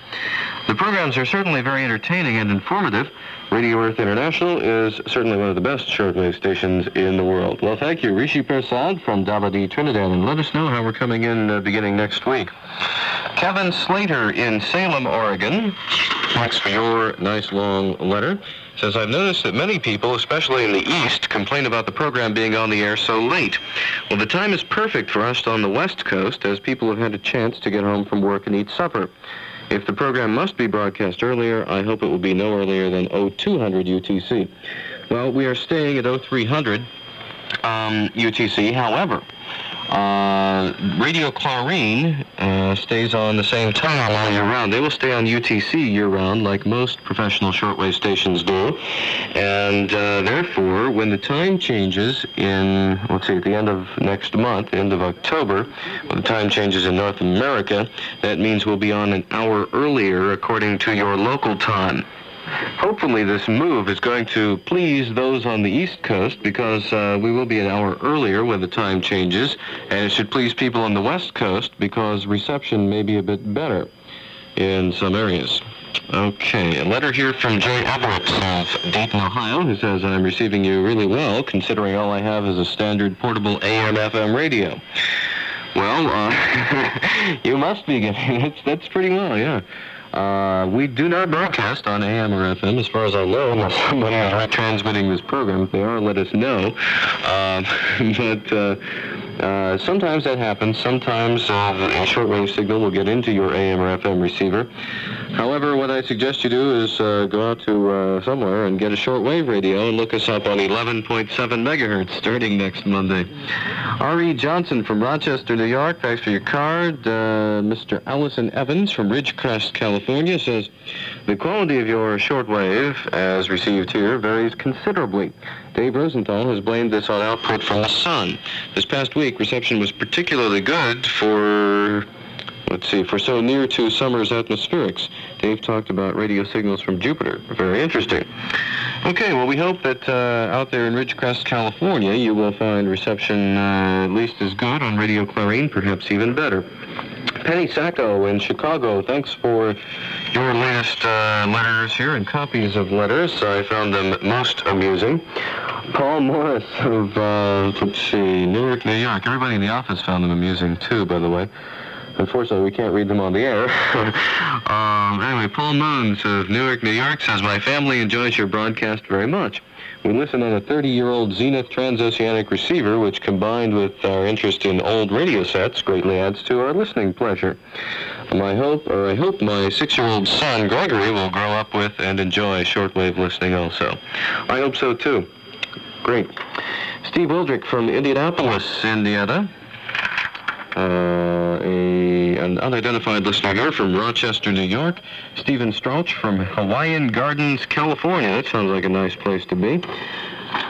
[0.69, 3.11] The programs are certainly very entertaining and informative.
[3.51, 7.61] Radio Earth International is certainly one of the best shortwave stations in the world.
[7.61, 11.25] Well, thank you, Rishi Persad from Dabadie, Trinidad, and let us know how we're coming
[11.25, 12.49] in uh, beginning next week.
[13.35, 15.75] Kevin Slater in Salem, Oregon,
[16.33, 18.39] thanks for your nice long letter.
[18.77, 22.55] Says, I've noticed that many people, especially in the East, complain about the program being
[22.55, 23.59] on the air so late.
[24.09, 27.13] Well, the time is perfect for us on the West Coast as people have had
[27.13, 29.09] a chance to get home from work and eat supper.
[29.71, 33.07] If the program must be broadcast earlier, I hope it will be no earlier than
[33.07, 34.49] 0200 UTC.
[35.09, 36.81] Well, we are staying at 0300
[37.63, 38.73] um, UTC.
[38.73, 39.23] However,
[39.91, 44.71] uh, Radio Clarin uh, stays on the same time all year round.
[44.71, 48.77] They will stay on UTC year round, like most professional shortwave stations do.
[49.35, 54.35] And uh, therefore, when the time changes in, let's see, at the end of next
[54.35, 55.63] month, end of October,
[56.07, 57.89] when the time changes in North America,
[58.21, 62.05] that means we'll be on an hour earlier according to your local time.
[62.77, 67.31] Hopefully, this move is going to please those on the East Coast because uh, we
[67.31, 69.57] will be an hour earlier when the time changes,
[69.89, 73.53] and it should please people on the West Coast because reception may be a bit
[73.53, 73.87] better
[74.55, 75.61] in some areas.
[76.13, 80.83] Okay, a letter here from Jay Everett of Dayton, Ohio, who says, I'm receiving you
[80.83, 84.79] really well, considering all I have is a standard portable AM-FM radio.
[85.75, 88.53] Well, uh, you must be getting it.
[88.65, 89.61] That's pretty well, yeah.
[90.13, 93.73] Uh, we do not broadcast on AM or FM, as far as I know, unless
[93.89, 95.63] somebody is retransmitting this program.
[95.63, 96.75] If they are, let us know.
[97.23, 97.61] Uh,
[98.17, 98.75] but uh,
[99.41, 100.77] uh, sometimes that happens.
[100.77, 104.65] Sometimes uh, a shortwave signal will get into your AM or FM receiver.
[105.33, 108.91] However, what I suggest you do is uh, go out to uh, somewhere and get
[108.91, 113.25] a shortwave radio and look us up on 11.7 megahertz starting next Monday.
[113.99, 114.33] R.E.
[114.35, 117.07] Johnson from Rochester, New York, thanks for your card.
[117.07, 118.01] Uh, Mr.
[118.05, 120.69] Allison Evans from Ridgecrest, California says,
[121.25, 125.31] the quality of your shortwave, as received here, varies considerably.
[125.73, 128.37] Dave Rosenthal has blamed this on output from the sun.
[128.75, 132.05] This past week, reception was particularly good for
[132.71, 135.09] let's see, for so near to summer's atmospherics.
[135.39, 137.41] Dave talked about radio signals from Jupiter.
[137.49, 138.25] Very interesting.
[139.05, 143.57] Okay, well, we hope that uh, out there in Ridgecrest, California, you will find reception
[143.57, 146.63] uh, at least as good on Radio Clarin, perhaps even better.
[147.43, 149.75] Penny Sacco in Chicago, thanks for
[150.31, 153.43] your latest uh, letters here and copies of letters.
[153.43, 155.19] I found them most amusing.
[155.93, 159.25] Paul Morris of, uh, let's see, Newark, New York.
[159.25, 161.49] Everybody in the office found them amusing, too, by the way.
[162.17, 163.63] Unfortunately, we can't read them on the air.
[164.67, 169.27] um, anyway, Paul Moons of Newark, New York says, My family enjoys your broadcast very
[169.27, 169.61] much.
[170.03, 175.11] We listen on a 30-year-old Zenith transoceanic receiver, which combined with our interest in old
[175.11, 177.55] radio sets greatly adds to our listening pleasure.
[178.33, 182.63] My hope, or I hope my six-year-old son, Gregory, will grow up with and enjoy
[182.63, 183.97] shortwave listening also.
[184.49, 185.27] I hope so, too.
[186.03, 186.27] Great.
[187.03, 189.49] Steve Wildrick from Indianapolis, Indiana.
[190.75, 195.01] Uh, a, an unidentified listener from Rochester, New York.
[195.35, 198.29] Stephen Strauch from Hawaiian Gardens, California.
[198.29, 199.81] That sounds like a nice place to be.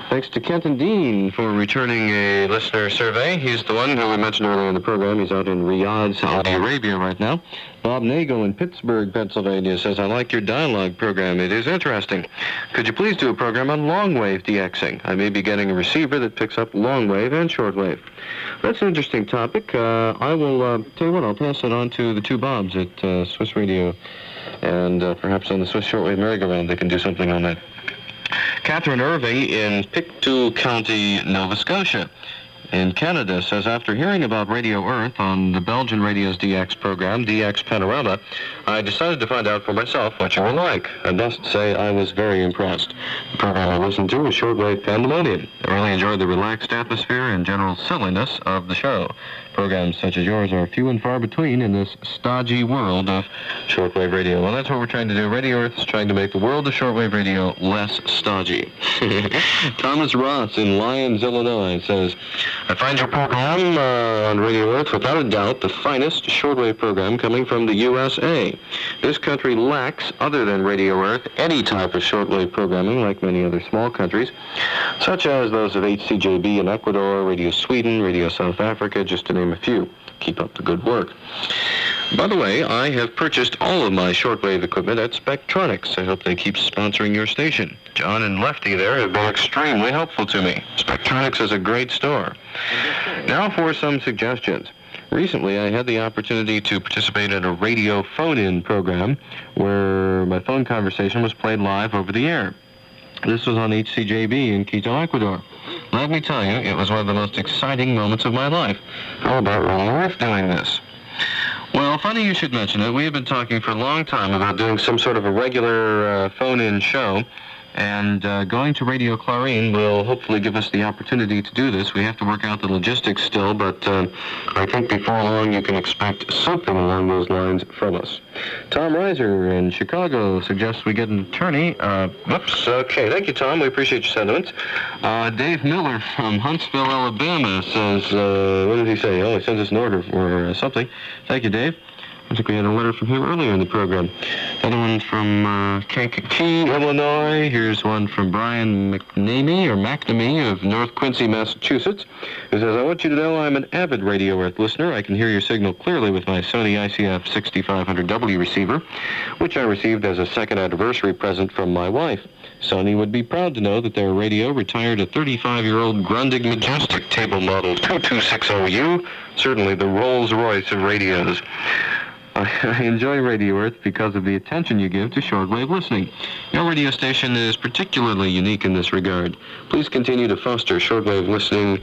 [0.10, 3.38] Thanks to Kenton Dean for returning a listener survey.
[3.38, 5.20] He's the one who we mentioned earlier in the program.
[5.20, 7.42] He's out in Riyadh, Saudi Arabia right now.
[7.82, 11.40] Bob Nagel in Pittsburgh, Pennsylvania says, I like your dialogue program.
[11.40, 12.28] It is interesting.
[12.74, 15.02] Could you please do a program on long-wave DXing?
[15.04, 18.02] I may be getting a receiver that picks up long-wave and short-wave.
[18.62, 19.74] That's an interesting topic.
[19.74, 22.76] Uh, I will uh, tell you what, I'll pass it on to the two Bobs
[22.76, 23.96] at uh, Swiss Radio
[24.62, 27.58] and uh, perhaps on the Swiss Shortwave merry-go-round they can do something on that.
[28.64, 32.10] Catherine Irving in Pictou County, Nova Scotia.
[32.72, 37.66] In Canada says after hearing about Radio Earth on the Belgian radio's DX program, DX
[37.66, 38.18] Panorama,
[38.66, 40.90] I decided to find out for myself what you were like.
[41.04, 42.94] I must say I was very impressed.
[43.34, 45.50] The program I listened to was Shortwave Pandemonium.
[45.66, 49.10] I really enjoyed the relaxed atmosphere and general silliness of the show.
[49.54, 53.26] Programs such as yours are few and far between in this stodgy world of
[53.68, 54.42] shortwave radio.
[54.42, 55.30] Well, that's what we're trying to do.
[55.30, 58.72] Radio Earth is trying to make the world of shortwave radio less stodgy.
[59.78, 62.16] Thomas Ross in Lyons, Illinois says,
[62.70, 67.18] I find your program uh, on Radio Earth without a doubt the finest shortwave program
[67.18, 68.58] coming from the USA.
[69.02, 73.62] This country lacks, other than Radio Earth, any type of shortwave programming like many other
[73.62, 74.32] small countries,
[75.00, 79.41] such as those of HCJB in Ecuador, Radio Sweden, Radio South Africa, just to name
[79.50, 79.90] a few.
[80.20, 81.14] Keep up the good work.
[82.16, 85.98] By the way, I have purchased all of my shortwave equipment at Spectronics.
[85.98, 87.76] I hope they keep sponsoring your station.
[87.96, 90.64] John and Lefty there have been extremely helpful to me.
[90.78, 92.36] Spectronics is a great store.
[93.28, 94.68] Now for some suggestions.
[95.12, 99.18] Recently, I had the opportunity to participate in a radio phone-in program
[99.56, 102.54] where my phone conversation was played live over the air.
[103.26, 105.42] This was on HCJB in Quito, Ecuador.
[105.92, 108.78] Let me tell you, it was one of the most exciting moments of my life.
[109.20, 110.80] How about Radio Earth doing this?
[111.74, 112.92] Well, funny you should mention it.
[112.92, 116.08] We have been talking for a long time about doing some sort of a regular
[116.08, 117.24] uh, phone-in show,
[117.76, 121.94] and uh, going to Radio Clarin will hopefully give us the opportunity to do this.
[121.94, 124.08] We have to work out the logistics still, but uh,
[124.56, 128.20] I think before long you can expect something along those lines from us.
[128.70, 131.76] Tom Reiser in Chicago suggests we get an attorney.
[131.80, 132.68] Uh, whoops.
[132.68, 133.60] Okay, thank you, Tom.
[133.60, 134.52] We appreciate your sentiments.
[135.02, 139.22] Uh, Dave Miller from Huntsville, Alabama says, uh, what did he say?
[139.22, 140.88] Oh, he sends us an order for uh, something.
[141.28, 141.76] Thank you, Dave.
[142.32, 144.10] I think we had a letter from him earlier in the program.
[144.64, 147.50] Another one from uh, Kankakee, Illinois.
[147.50, 152.06] Here's one from Brian McNamee, or McNamee of North Quincy, Massachusetts,
[152.50, 154.94] who says, I want you to know I'm an avid Radio Earth listener.
[154.94, 158.82] I can hear your signal clearly with my Sony ICF 6500W receiver,
[159.40, 162.26] which I received as a second anniversary present from my wife.
[162.62, 167.42] Sony would be proud to know that their radio retired a 35-year-old Grundig Majestic table
[167.42, 169.06] model 2260U,
[169.36, 171.42] certainly the Rolls-Royce of radios.
[172.36, 176.10] I, enjoy Radio Earth because of the attention you give to shortwave listening.
[176.54, 179.36] Your radio station is particularly unique in this regard.
[179.68, 181.82] Please continue to foster shortwave listening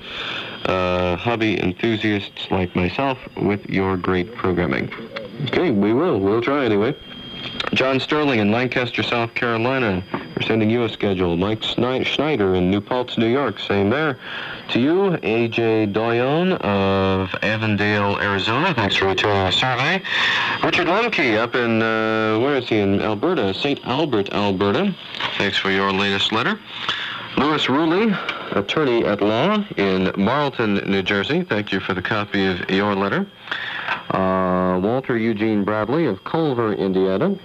[0.64, 4.90] uh, hobby enthusiasts like myself with your great programming.
[5.46, 6.18] Okay, we will.
[6.18, 6.96] We'll try anyway.
[7.74, 10.02] John Sterling in Lancaster, South Carolina.
[10.12, 11.36] We're sending you a schedule.
[11.36, 13.58] Mike Schneider in New Paltz, New York.
[13.58, 14.18] Same there.
[14.70, 15.86] To you, A.J.
[15.86, 18.72] Doyon of Avondale, Arizona.
[18.74, 20.02] Thanks for returning our survey.
[20.64, 22.78] Richard Lemke up in, uh, where is he?
[22.78, 23.84] In Alberta, St.
[23.84, 24.94] Albert, Alberta.
[25.36, 26.58] Thanks for your latest letter.
[27.36, 31.42] Louis Ruley, attorney at law in Marlton, New Jersey.
[31.44, 33.26] Thank you for the copy of your letter.
[34.10, 37.36] Uh, Walter Eugene Bradley of Culver, Indiana.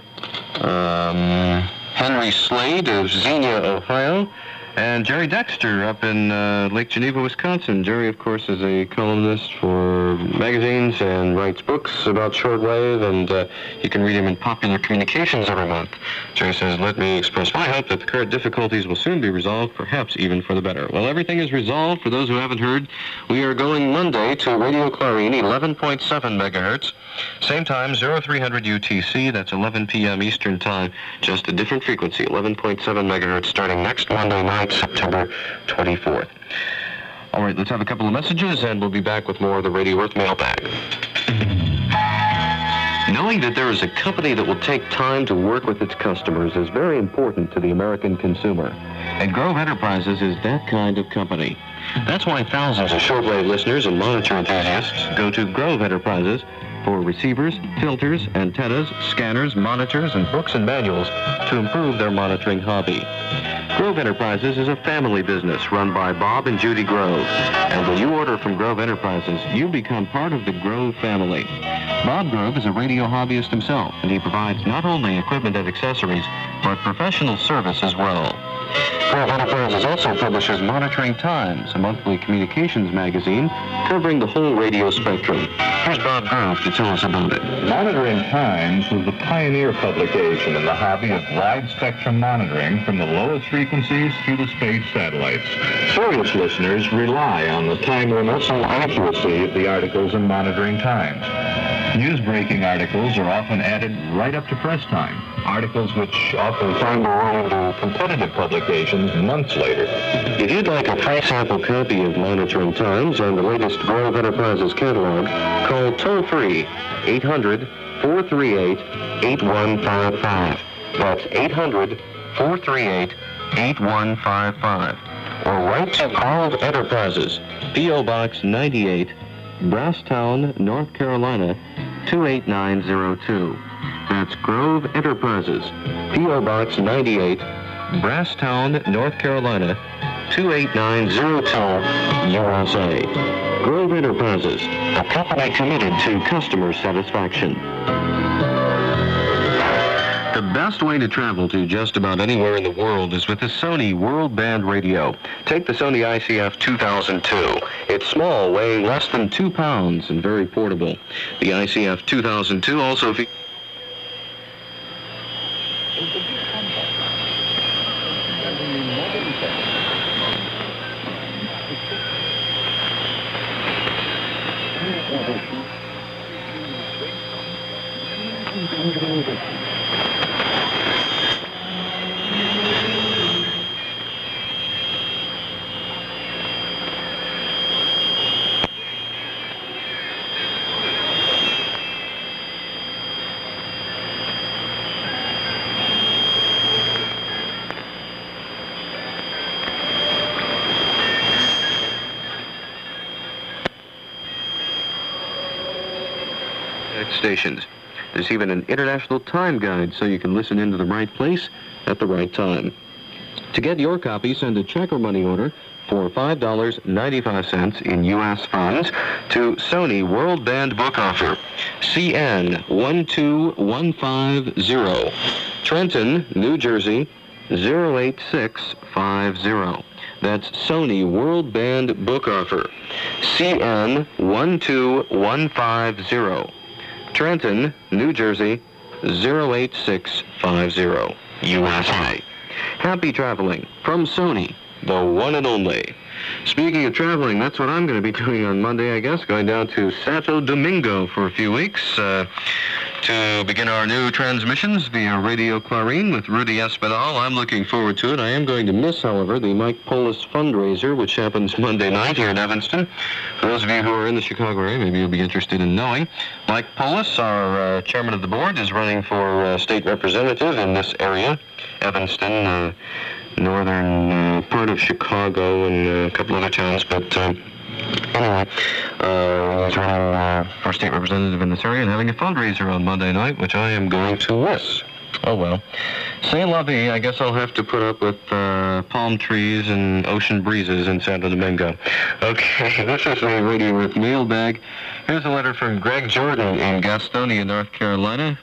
[0.60, 1.62] Um,
[1.94, 4.28] Henry Slade of Xenia, Ohio.
[4.76, 7.84] And Jerry Dexter up in uh, Lake Geneva, Wisconsin.
[7.84, 13.46] Jerry, of course, is a columnist for magazines and writes books about shortwave, and uh,
[13.82, 15.90] you can read him in Popular Communications every month.
[16.34, 19.74] Jerry says, Let me express my hope that the current difficulties will soon be resolved,
[19.74, 20.88] perhaps even for the better.
[20.92, 22.02] Well, everything is resolved.
[22.02, 22.88] For those who haven't heard,
[23.30, 26.92] we are going Monday to Radio Clarin, 11.7 megahertz.
[27.40, 30.22] Same time, 0300 UTC, that's 11 p.m.
[30.22, 35.28] Eastern Time, just a different frequency, 11.7 megahertz, starting next Monday night, September
[35.66, 36.28] 24th.
[37.32, 39.64] All right, let's have a couple of messages, and we'll be back with more of
[39.64, 40.62] the Radio Earth mailbag.
[43.12, 46.56] Knowing that there is a company that will take time to work with its customers
[46.56, 48.68] is very important to the American consumer.
[48.68, 51.56] And Grove Enterprises is that kind of company.
[52.06, 56.42] That's why thousands of shortwave listeners and monitor enthusiasts go to Grove Enterprises
[56.84, 61.08] for receivers, filters, antennas, scanners, monitors, and books and manuals
[61.48, 63.00] to improve their monitoring hobby.
[63.76, 67.26] Grove Enterprises is a family business run by Bob and Judy Grove.
[67.26, 71.44] And when you order from Grove Enterprises, you become part of the Grove family.
[72.04, 76.24] Bob Grove is a radio hobbyist himself, and he provides not only equipment and accessories,
[76.62, 78.53] but professional service as well.
[79.14, 83.48] Grove Enterprises also publishes Monitoring Times, a monthly communications magazine
[83.86, 85.46] covering the whole radio spectrum.
[85.84, 87.42] Here's Bob Grove to tell us about it.
[87.68, 93.06] Monitoring Times was the pioneer publication in the hobby of wide spectrum monitoring from the
[93.06, 95.46] lowest frequencies to the space satellites.
[95.94, 101.22] Serious listeners rely on the timeliness and accuracy of the articles in Monitoring Times.
[101.96, 105.14] News-breaking articles are often added right up to press time,
[105.46, 108.63] articles which often find their way into competitive publications
[109.22, 109.86] months later.
[110.38, 114.72] If you'd like a free sample copy of Monitoring Times and the latest Grove Enterprises
[114.72, 115.26] catalog,
[115.68, 116.66] call toll-free
[117.04, 117.68] 800
[118.00, 118.78] 438
[119.24, 120.60] 8155.
[120.98, 122.00] That's 800
[122.36, 123.14] 438
[123.52, 124.96] 8155.
[125.46, 127.40] Or write to Grove Enterprises,
[127.74, 128.02] P.O.
[128.02, 129.08] Box 98,
[129.60, 131.54] Brasstown, North Carolina
[132.06, 133.58] 28902.
[134.08, 135.64] That's Grove Enterprises,
[136.14, 136.40] P.O.
[136.40, 137.40] Box 98,
[137.92, 139.76] Brasstown, North Carolina
[140.30, 143.02] 28902, USA.
[143.64, 147.54] Grove Enterprises, a company committed to customer satisfaction.
[150.34, 153.46] The best way to travel to just about anywhere in the world is with the
[153.46, 155.14] Sony World Band Radio.
[155.46, 157.60] Take the Sony ICF 2002.
[157.88, 160.96] It's small, weighing less than two pounds and very portable.
[161.40, 163.32] The ICF 2002 also features
[207.24, 207.73] stations.
[208.14, 211.48] There's even an international time guide so you can listen into the right place
[211.86, 212.72] at the right time.
[213.54, 215.52] To get your copy, send a check or money order
[215.88, 218.46] for $5.95 in U.S.
[218.46, 218.92] funds
[219.30, 221.36] to Sony World Band Book Offer,
[221.80, 225.12] CN 12150,
[225.64, 227.08] Trenton, New Jersey
[227.50, 229.84] 08650.
[230.22, 232.70] That's Sony World Band Book Offer,
[233.20, 236.63] CN 12150.
[237.14, 238.60] Trenton, New Jersey
[239.04, 242.22] 08650, USA.
[242.78, 244.52] Happy traveling from Sony,
[244.82, 245.94] the one and only.
[246.44, 249.46] Speaking of traveling, that's what I'm going to be doing on Monday, I guess, going
[249.46, 251.98] down to Santo Domingo for a few weeks.
[251.98, 252.26] Uh,
[253.04, 257.20] to begin our new transmissions via Radio Clarin with Rudy Espinal.
[257.20, 258.18] I'm looking forward to it.
[258.18, 262.30] I am going to miss, however, the Mike Polis fundraiser, which happens Monday night here
[262.30, 262.88] in Evanston.
[263.40, 265.76] For those of you who are in the Chicago area, maybe you'll be interested in
[265.76, 266.08] knowing.
[266.48, 270.72] Mike Polis, our uh, chairman of the board, is running for uh, state representative in
[270.72, 271.38] this area,
[271.82, 272.72] Evanston, uh,
[273.36, 277.14] northern uh, part of Chicago, and uh, a couple other towns, but.
[278.14, 278.46] Anyway,
[279.00, 283.12] uh, he's uh, for state representative in this area and having a fundraiser on Monday
[283.12, 284.82] night, which I am going to miss.
[285.22, 285.62] Oh well.
[286.22, 286.90] Say vie.
[286.90, 291.00] I guess I'll have to put up with uh, palm trees and ocean breezes in
[291.00, 291.76] Santo Domingo.
[292.22, 294.60] Okay, this is a Radio Earth mailbag.
[295.06, 298.38] Here's a letter from Greg Jordan in Gastonia, North Carolina,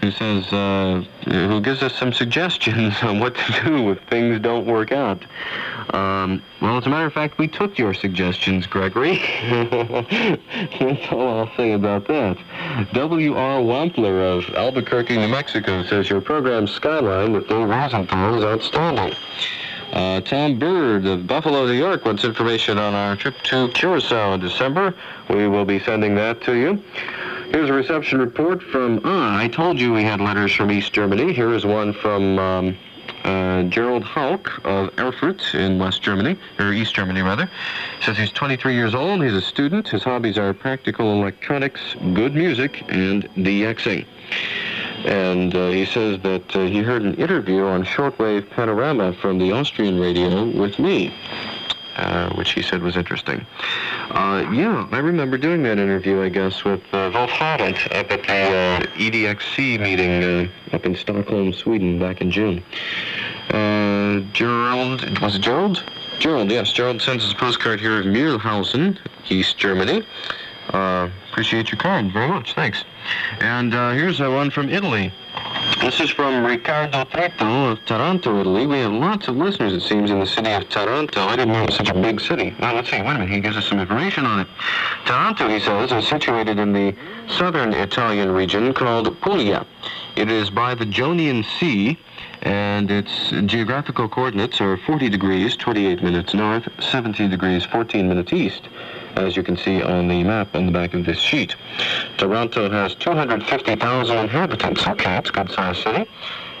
[0.00, 4.66] who says, uh, who gives us some suggestions on what to do if things don't
[4.66, 5.24] work out.
[5.94, 9.18] Um, well, as a matter of fact, we took your suggestions, Gregory.
[10.78, 12.36] That's all I'll say about that.
[12.92, 13.60] W.R.
[13.60, 19.14] Wampler of Albuquerque, New Mexico says your program Skyline with Dave Rosenthal is outstanding.
[19.92, 24.40] Uh, Tom Bird of Buffalo, New York wants information on our trip to Curacao in
[24.40, 24.94] December.
[25.30, 26.82] We will be sending that to you.
[27.50, 31.32] Here's a reception report from, ah, I told you we had letters from East Germany.
[31.32, 32.76] Here is one from um,
[33.24, 37.48] uh, Gerald Hauk of Erfurt in West Germany, or East Germany rather.
[38.00, 41.80] Says he's 23 years old, he's a student, his hobbies are practical electronics,
[42.14, 44.04] good music, and DXing.
[45.06, 49.52] And uh, he says that uh, he heard an interview on shortwave panorama from the
[49.52, 51.14] Austrian radio with me.
[51.96, 53.46] Uh, which he said was interesting.
[54.10, 58.22] Uh, yeah, I remember doing that interview, I guess, with uh, Wolf Harranth up at
[58.22, 62.62] the uh, EDXC meeting uh, up in Stockholm, Sweden, back in June.
[63.48, 65.82] Uh, Gerald, was it Gerald?
[66.18, 66.70] Gerald, yes.
[66.70, 68.98] Gerald sends us a postcard here of Mühlhausen,
[69.30, 70.06] East Germany.
[70.74, 72.84] Uh, appreciate your card very much, thanks.
[73.40, 75.12] And uh, here's one from Italy.
[75.80, 78.66] This is from Riccardo Trito of Taranto, Italy.
[78.66, 81.20] We have lots of listeners, it seems, in the city of Taranto.
[81.20, 82.54] I didn't know it was such a big city.
[82.58, 82.96] Well, let's see.
[82.96, 83.28] Wait a minute.
[83.28, 84.48] He gives us some information on it.
[85.04, 86.94] Taranto, he says, is situated in the
[87.28, 89.66] southern Italian region called Puglia.
[90.16, 91.98] It is by the Jonian Sea,
[92.42, 98.68] and its geographical coordinates are 40 degrees, 28 minutes north, 17 degrees, 14 minutes east
[99.16, 101.56] as you can see on the map on the back of this sheet.
[102.18, 104.86] Taranto has 250,000 inhabitants.
[104.86, 106.08] Okay, it's a good-sized city.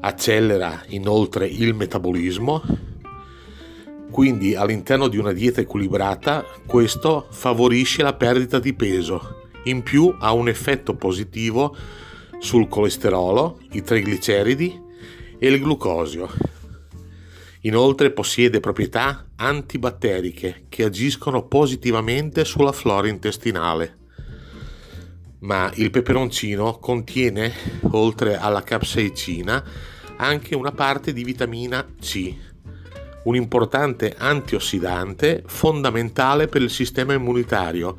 [0.00, 2.64] Accelera inoltre il metabolismo,
[4.10, 9.46] quindi all'interno di una dieta equilibrata questo favorisce la perdita di peso.
[9.64, 11.76] In più ha un effetto positivo
[12.38, 14.80] sul colesterolo, i trigliceridi
[15.38, 16.28] e il glucosio.
[17.62, 23.96] Inoltre possiede proprietà antibatteriche che agiscono positivamente sulla flora intestinale.
[25.40, 27.52] Ma il peperoncino contiene,
[27.90, 29.62] oltre alla capsaicina,
[30.16, 32.34] anche una parte di vitamina C,
[33.28, 37.96] un importante antiossidante fondamentale per il sistema immunitario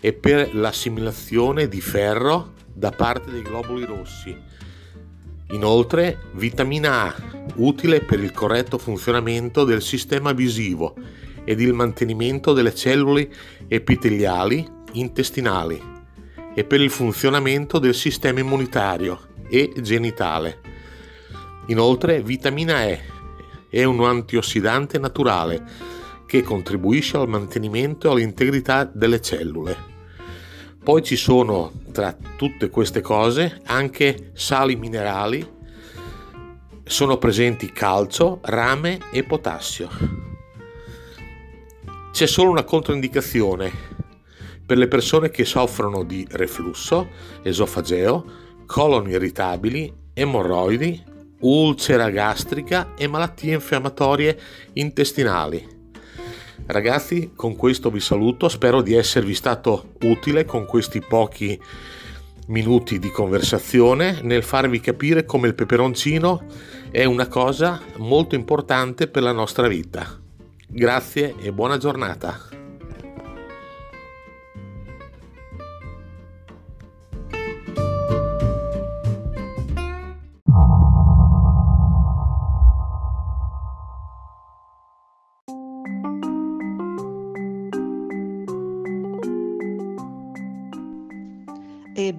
[0.00, 4.36] e per l'assimilazione di ferro da parte dei globuli rossi.
[5.52, 7.14] Inoltre, vitamina A,
[7.56, 10.96] utile per il corretto funzionamento del sistema visivo
[11.44, 13.30] ed il mantenimento delle cellule
[13.68, 15.80] epiteliali intestinali
[16.56, 20.58] e per il funzionamento del sistema immunitario e genitale.
[21.66, 23.14] Inoltre, vitamina E
[23.68, 25.64] è un antiossidante naturale
[26.26, 29.94] che contribuisce al mantenimento e all'integrità delle cellule.
[30.82, 35.54] Poi ci sono tra tutte queste cose anche sali minerali,
[36.84, 39.88] sono presenti calcio, rame e potassio.
[42.12, 43.70] C'è solo una controindicazione
[44.64, 47.08] per le persone che soffrono di reflusso,
[47.42, 48.24] esofageo,
[48.66, 51.02] colon irritabili, emorroidi,
[51.46, 54.38] ulcera gastrica e malattie infiammatorie
[54.74, 55.74] intestinali.
[56.66, 61.58] Ragazzi, con questo vi saluto, spero di esservi stato utile con questi pochi
[62.48, 66.44] minuti di conversazione nel farvi capire come il peperoncino
[66.90, 70.18] è una cosa molto importante per la nostra vita.
[70.68, 72.65] Grazie e buona giornata.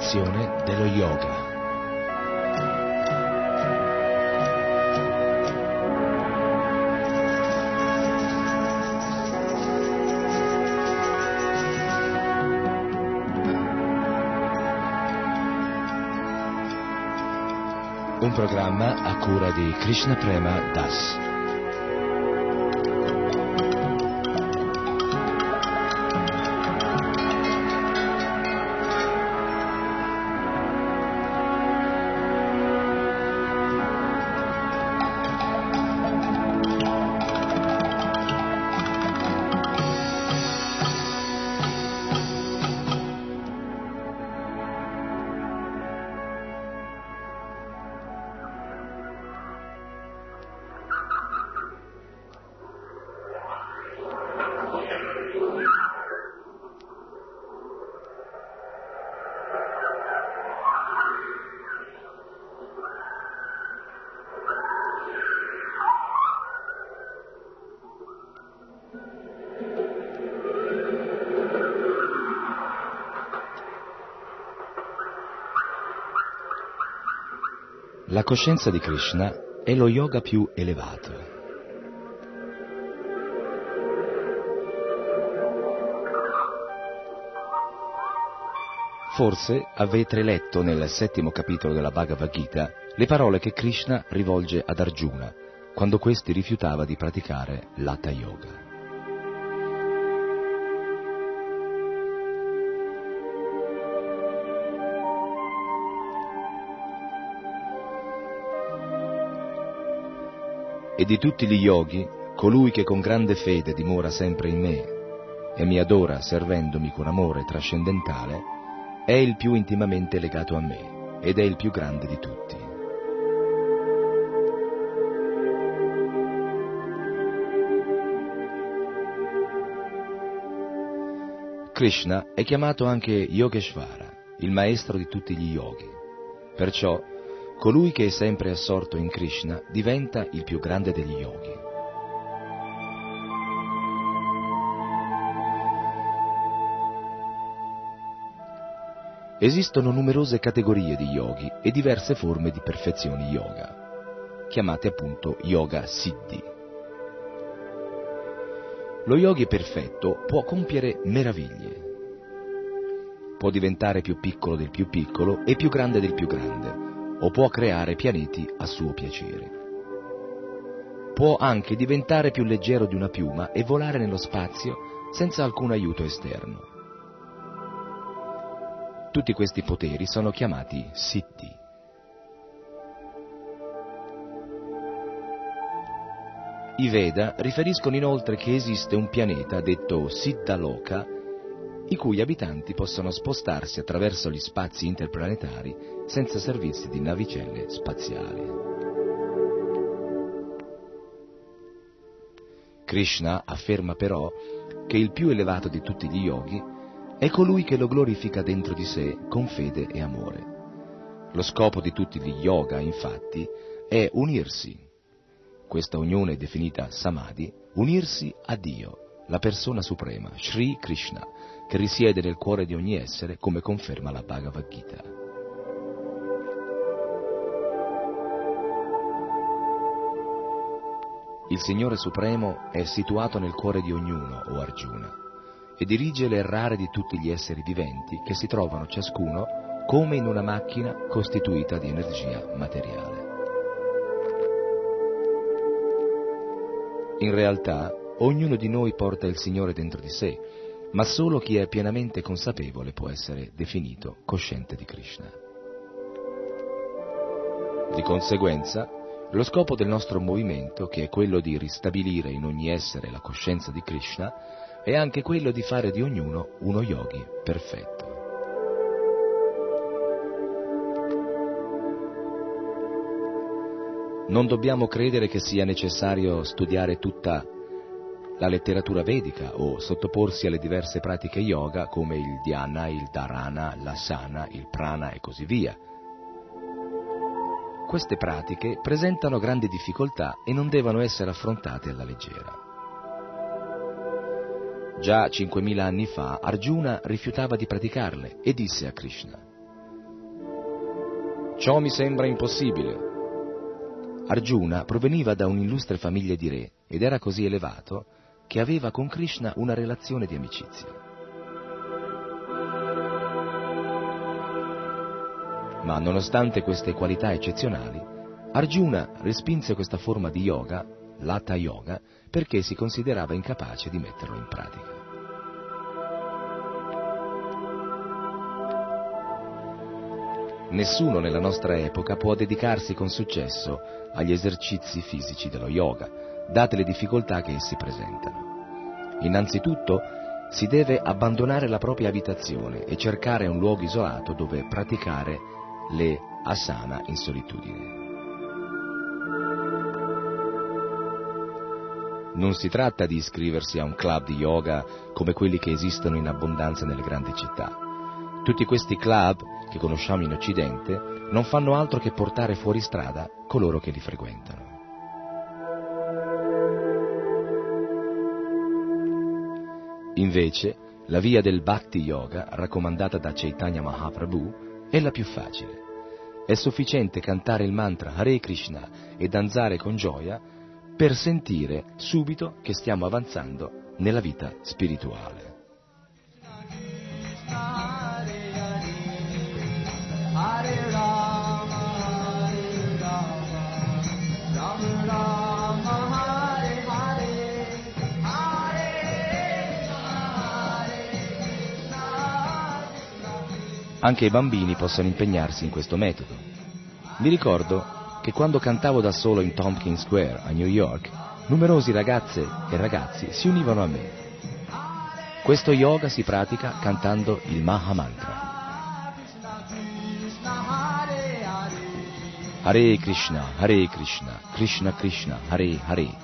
[0.00, 1.48] Perfezione dello yoga.
[18.20, 21.29] Un programma a cura di Krishna Prema Das.
[78.30, 79.34] Coscienza di Krishna
[79.64, 81.10] è lo yoga più elevato.
[89.16, 94.78] Forse avete letto nel settimo capitolo della Bhagavad Gita le parole che Krishna rivolge ad
[94.78, 95.34] Arjuna
[95.74, 98.59] quando questi rifiutava di praticare l'Hatha Yoga.
[111.00, 112.06] E di tutti gli yogi,
[112.36, 114.84] colui che con grande fede dimora sempre in me
[115.56, 118.42] e mi adora servendomi con amore trascendentale,
[119.06, 122.56] è il più intimamente legato a me ed è il più grande di tutti.
[131.72, 135.88] Krishna è chiamato anche Yogeshvara, il maestro di tutti gli yogi.
[136.54, 137.00] Perciò,
[137.60, 141.52] colui che è sempre assorto in Krishna diventa il più grande degli yogi.
[149.38, 156.42] Esistono numerose categorie di yogi e diverse forme di perfezione yoga, chiamate appunto yoga siddhi.
[159.04, 161.88] Lo yogi perfetto può compiere meraviglie.
[163.36, 166.89] Può diventare più piccolo del più piccolo e più grande del più grande,
[167.20, 169.58] o può creare pianeti a suo piacere.
[171.14, 174.76] Può anche diventare più leggero di una piuma e volare nello spazio
[175.12, 176.68] senza alcun aiuto esterno.
[179.10, 181.58] Tutti questi poteri sono chiamati siddhi.
[186.76, 191.04] I Veda riferiscono inoltre che esiste un pianeta detto Siddhaloka,
[191.90, 195.74] i cui abitanti possono spostarsi attraverso gli spazi interplanetari
[196.06, 198.58] senza servizi di navicelle spaziali.
[202.84, 204.30] Krishna afferma però
[204.86, 206.62] che il più elevato di tutti gli yogi
[207.18, 210.58] è colui che lo glorifica dentro di sé con fede e amore.
[211.32, 213.46] Lo scopo di tutti gli yoga, infatti,
[213.88, 214.78] è unirsi
[215.66, 221.24] questa unione definita Samadhi, unirsi a Dio, la persona suprema, Sri Krishna,
[221.70, 224.96] che risiede nel cuore di ogni essere, come conferma la Bhagavad Gita.
[231.48, 235.14] Il Signore Supremo è situato nel cuore di ognuno, o Arjuna,
[235.78, 239.46] e dirige l'errare di tutti gli esseri viventi che si trovano ciascuno
[239.86, 243.28] come in una macchina costituita di energia materiale.
[247.18, 250.59] In realtà, ognuno di noi porta il Signore dentro di sé,
[250.92, 255.30] ma solo chi è pienamente consapevole può essere definito cosciente di Krishna.
[257.94, 258.88] Di conseguenza,
[259.30, 263.70] lo scopo del nostro movimento, che è quello di ristabilire in ogni essere la coscienza
[263.70, 268.08] di Krishna, è anche quello di fare di ognuno uno yogi perfetto.
[274.28, 277.44] Non dobbiamo credere che sia necessario studiare tutta
[278.40, 284.48] la letteratura vedica o sottoporsi alle diverse pratiche yoga come il dhyana, il dharana, l'asana,
[284.50, 285.76] il prana e così via.
[287.86, 292.68] Queste pratiche presentano grandi difficoltà e non devono essere affrontate alla leggera.
[295.00, 299.38] Già 5.000 anni fa Arjuna rifiutava di praticarle e disse a Krishna,
[301.58, 303.08] Ciò mi sembra impossibile.
[304.28, 308.06] Arjuna proveniva da un'illustre famiglia di re ed era così elevato
[308.50, 310.88] che aveva con Krishna una relazione di amicizia.
[315.84, 318.02] Ma nonostante queste qualità eccezionali,
[318.50, 320.84] Arjuna respinse questa forma di yoga,
[321.20, 324.98] l'Hatha Yoga, perché si considerava incapace di metterlo in pratica.
[330.70, 333.78] Nessuno nella nostra epoca può dedicarsi con successo
[334.12, 339.18] agli esercizi fisici dello yoga, date le difficoltà che essi presentano.
[339.20, 340.00] Innanzitutto
[340.50, 345.38] si deve abbandonare la propria abitazione e cercare un luogo isolato dove praticare
[345.92, 347.98] le asana in solitudine.
[352.34, 356.26] Non si tratta di iscriversi a un club di yoga come quelli che esistono in
[356.26, 357.76] abbondanza nelle grandi città.
[358.42, 360.98] Tutti questi club che conosciamo in Occidente
[361.30, 364.69] non fanno altro che portare fuori strada coloro che li frequentano.
[370.20, 370.76] Invece,
[371.06, 375.78] la via del Bhakti Yoga, raccomandata da Chaitanya Mahaprabhu, è la più facile.
[376.46, 380.38] È sufficiente cantare il mantra Hare Krishna e danzare con gioia
[380.94, 385.48] per sentire subito che stiamo avanzando nella vita spirituale.
[390.32, 391.29] Hare Rama,
[404.00, 406.34] Anche i bambini possono impegnarsi in questo metodo.
[407.18, 407.84] Mi ricordo
[408.22, 411.10] che quando cantavo da solo in Tompkins Square a New York,
[411.46, 414.18] numerosi ragazze e ragazzi si univano a me.
[415.42, 418.48] Questo yoga si pratica cantando il Maha Mantra.
[422.62, 426.14] Hare Krishna, Hare Krishna, Krishna Krishna, Hare Hare,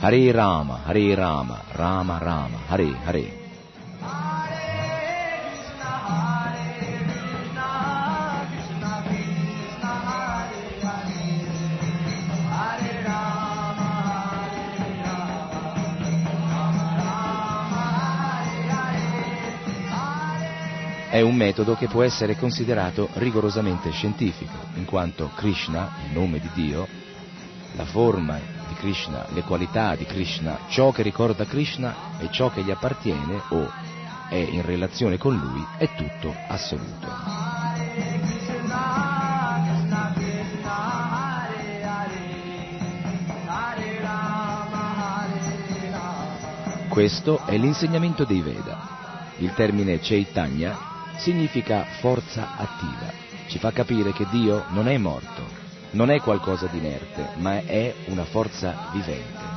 [0.00, 3.37] Hare Rama, Hare Rama, Rama Rama, Hare Hare.
[21.38, 26.86] Metodo che può essere considerato rigorosamente scientifico, in quanto Krishna, il nome di Dio,
[27.76, 32.64] la forma di Krishna, le qualità di Krishna, ciò che ricorda Krishna e ciò che
[32.64, 33.70] gli appartiene o
[34.28, 37.06] è in relazione con lui, è tutto assoluto.
[46.88, 48.96] Questo è l'insegnamento dei Veda.
[49.36, 50.87] Il termine Chaitanya
[51.18, 53.12] significa forza attiva.
[53.46, 55.42] Ci fa capire che Dio non è morto,
[55.92, 59.47] non è qualcosa di inerte, ma è una forza vivente.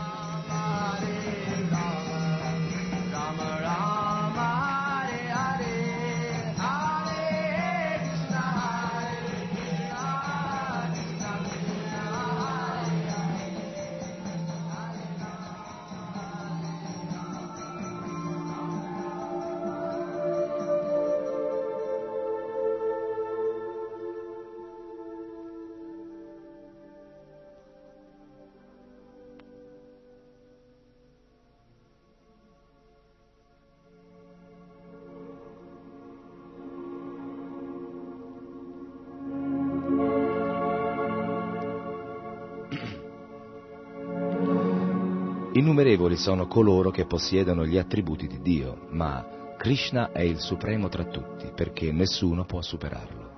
[46.12, 51.06] Innumerevoli sono coloro che possiedono gli attributi di Dio, ma Krishna è il supremo tra
[51.06, 53.30] tutti perché nessuno può superarlo.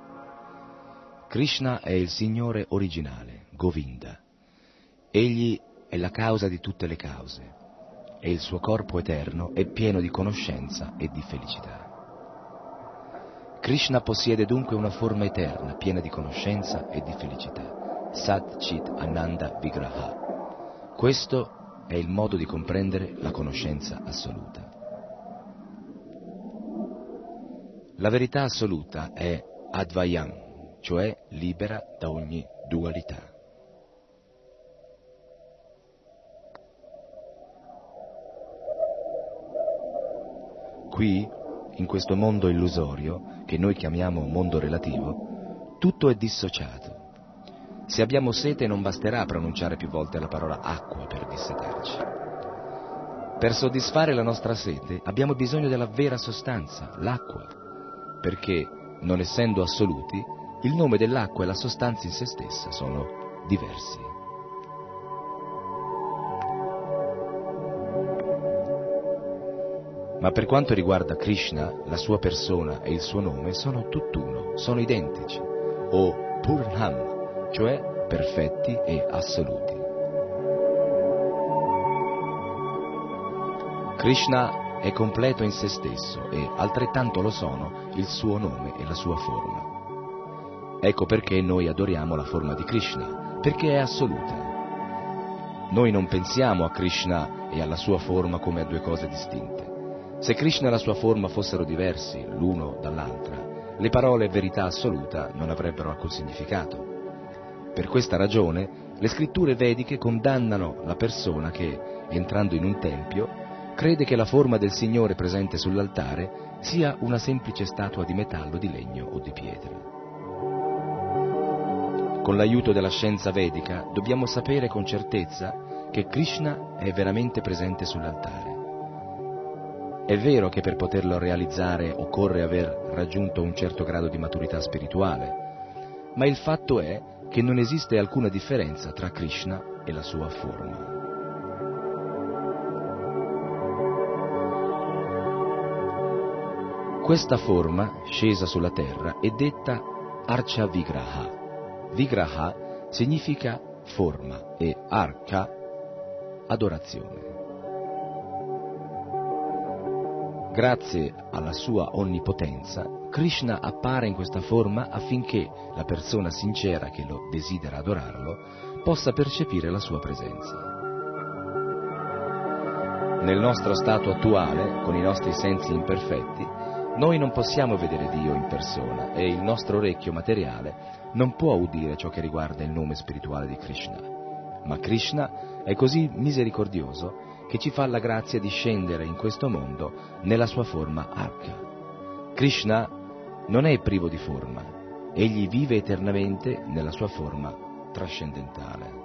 [1.27, 4.19] Krishna è il Signore originale, Govinda.
[5.11, 7.61] Egli è la causa di tutte le cause
[8.19, 11.91] e il suo corpo eterno è pieno di conoscenza e di felicità.
[13.59, 18.09] Krishna possiede dunque una forma eterna, piena di conoscenza e di felicità.
[18.13, 20.91] Sat Chit Ananda Vigraha.
[20.95, 24.81] Questo è il modo di comprendere la conoscenza assoluta.
[27.97, 29.41] La verità assoluta è
[29.72, 33.31] Advayam, cioè libera da ogni dualità.
[40.89, 41.27] Qui,
[41.76, 46.92] in questo mondo illusorio, che noi chiamiamo mondo relativo, tutto è dissociato.
[47.85, 51.97] Se abbiamo sete non basterà pronunciare più volte la parola acqua per dissetarci.
[53.39, 57.45] Per soddisfare la nostra sete abbiamo bisogno della vera sostanza, l'acqua,
[58.22, 58.65] perché,
[59.01, 60.23] non essendo assoluti,
[60.61, 63.99] il nome dell'acqua e la sostanza in se stessa sono diversi.
[70.22, 74.80] Ma per quanto riguarda Krishna, la sua persona e il suo nome sono tutt'uno, sono
[74.80, 77.12] identici, o Purnam,
[77.53, 79.81] cioè perfetti e assoluti.
[83.97, 88.95] Krishna è completo in se stesso e altrettanto lo sono il suo nome e la
[88.95, 90.80] sua forma.
[90.81, 94.51] Ecco perché noi adoriamo la forma di Krishna, perché è assoluta.
[95.69, 100.17] Noi non pensiamo a Krishna e alla sua forma come a due cose distinte.
[100.19, 105.49] Se Krishna e la sua forma fossero diversi l'uno dall'altra, le parole verità assoluta non
[105.49, 106.92] avrebbero alcun significato.
[107.73, 111.79] Per questa ragione, le scritture vediche condannano la persona che,
[112.09, 113.27] entrando in un tempio,
[113.75, 118.71] crede che la forma del Signore presente sull'altare sia una semplice statua di metallo, di
[118.71, 119.71] legno o di pietra.
[122.21, 128.61] Con l'aiuto della scienza vedica dobbiamo sapere con certezza che Krishna è veramente presente sull'altare.
[130.05, 135.33] È vero che per poterlo realizzare occorre aver raggiunto un certo grado di maturità spirituale,
[136.15, 137.01] ma il fatto è
[137.34, 140.91] che non esiste alcuna differenza tra Krishna e la sua forma.
[147.01, 149.81] Questa forma, scesa sulla terra, è detta
[150.27, 151.89] Archa Vigraha.
[151.95, 155.49] Vigraha significa forma e Archa
[156.45, 157.22] adorazione.
[160.53, 167.27] Grazie alla sua onnipotenza, Krishna appare in questa forma affinché la persona sincera che lo
[167.31, 168.38] desidera adorarlo
[168.84, 170.55] possa percepire la sua presenza.
[173.23, 176.45] Nel nostro stato attuale, con i nostri sensi imperfetti,
[176.97, 180.75] noi non possiamo vedere Dio in persona e il nostro orecchio materiale
[181.13, 183.97] non può udire ciò che riguarda il nome spirituale di Krishna.
[184.65, 189.93] Ma Krishna è così misericordioso che ci fa la grazia di scendere in questo mondo
[190.23, 192.31] nella sua forma arca.
[192.34, 192.89] Krishna
[193.47, 197.55] non è privo di forma, egli vive eternamente nella sua forma
[197.93, 199.01] trascendentale.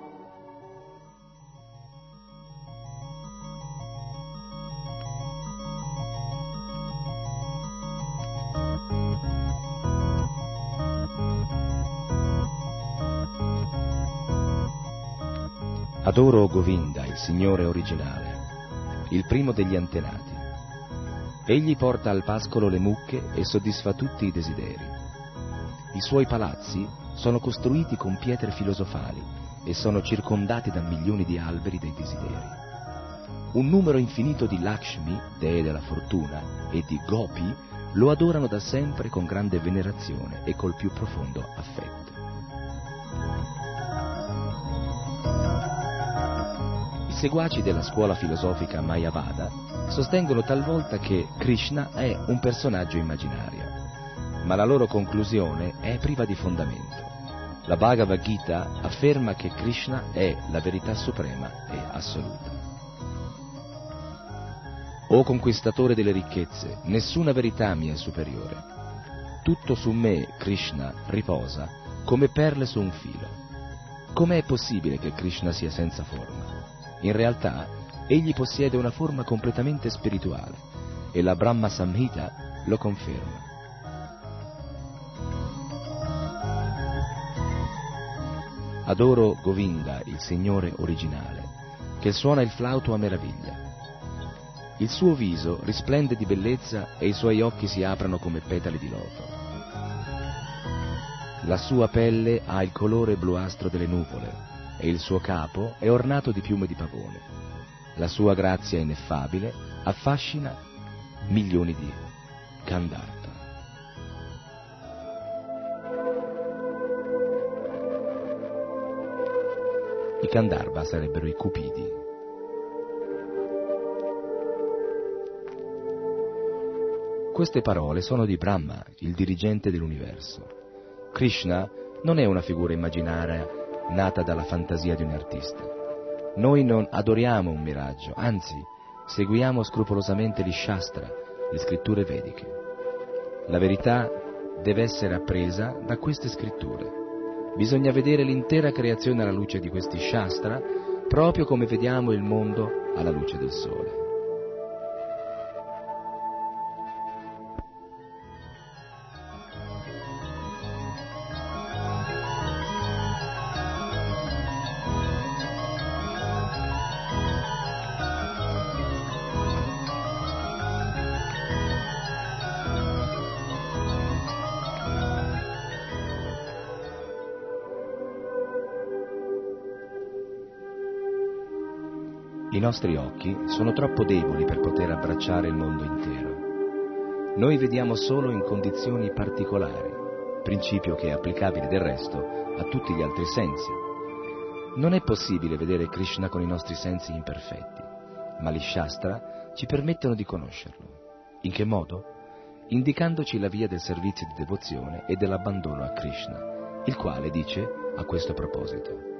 [16.05, 18.38] Adoro Govinda, il Signore originale,
[19.11, 20.37] il primo degli antenati.
[21.47, 24.85] Egli porta al pascolo le mucche e soddisfa tutti i desideri.
[25.95, 29.23] I suoi palazzi sono costruiti con pietre filosofali
[29.65, 32.67] e sono circondati da milioni di alberi dei desideri.
[33.53, 37.55] Un numero infinito di Lakshmi, dee della fortuna, e di Gopi
[37.93, 42.08] lo adorano da sempre con grande venerazione e col più profondo affetto.
[47.19, 49.51] Seguaci della scuola filosofica Mayavada
[49.89, 53.65] sostengono talvolta che Krishna è un personaggio immaginario,
[54.45, 56.95] ma la loro conclusione è priva di fondamento.
[57.65, 62.53] La Bhagavad Gita afferma che Krishna è la verità suprema e assoluta.
[65.09, 68.57] O conquistatore delle ricchezze, nessuna verità mi è superiore.
[69.43, 71.69] Tutto su me, Krishna, riposa
[72.05, 73.29] come perle su un filo.
[74.15, 76.58] Com'è possibile che Krishna sia senza forma?
[77.01, 77.67] In realtà,
[78.09, 80.57] egli possiede una forma completamente spirituale
[81.13, 82.33] e la Brahma Samhita
[82.65, 83.47] lo conferma.
[88.87, 91.45] Adoro Govinda, il Signore originale,
[92.01, 93.67] che suona il flauto a meraviglia.
[94.79, 98.89] Il suo viso risplende di bellezza e i suoi occhi si aprono come petali di
[98.89, 99.37] loto.
[101.43, 104.48] La sua pelle ha il colore bluastro delle nuvole
[104.79, 107.21] e il suo capo è ornato di piume di pavone.
[107.97, 109.53] La sua grazia ineffabile
[109.83, 110.57] affascina
[111.29, 111.93] milioni di
[112.65, 113.17] Gandharva.
[120.23, 122.07] I Gandharva sarebbero i Cupidi.
[127.33, 130.47] Queste parole sono di Brahma, il dirigente dell'universo.
[131.13, 131.69] Krishna
[132.03, 133.58] non è una figura immaginaria
[133.91, 135.63] nata dalla fantasia di un artista.
[136.37, 138.55] Noi non adoriamo un miraggio, anzi,
[139.07, 141.09] seguiamo scrupolosamente gli Shastra,
[141.51, 142.47] le scritture vediche.
[143.47, 144.11] La verità
[144.63, 146.91] deve essere appresa da queste scritture.
[147.57, 150.61] Bisogna vedere l'intera creazione alla luce di questi Shastra,
[151.09, 154.08] proprio come vediamo il mondo alla luce del sole.
[182.69, 187.35] Nostri occhi sono troppo deboli per poter abbracciare il mondo intero.
[187.37, 189.91] Noi vediamo solo in condizioni particolari,
[190.43, 193.71] principio che è applicabile del resto a tutti gli altri sensi.
[194.77, 197.83] Non è possibile vedere Krishna con i nostri sensi imperfetti,
[198.41, 201.39] ma gli Shastra ci permettono di conoscerlo.
[201.43, 202.05] In che modo?
[202.69, 207.67] Indicandoci la via del servizio di devozione e dell'abbandono a Krishna, il quale dice
[207.97, 209.18] a questo proposito.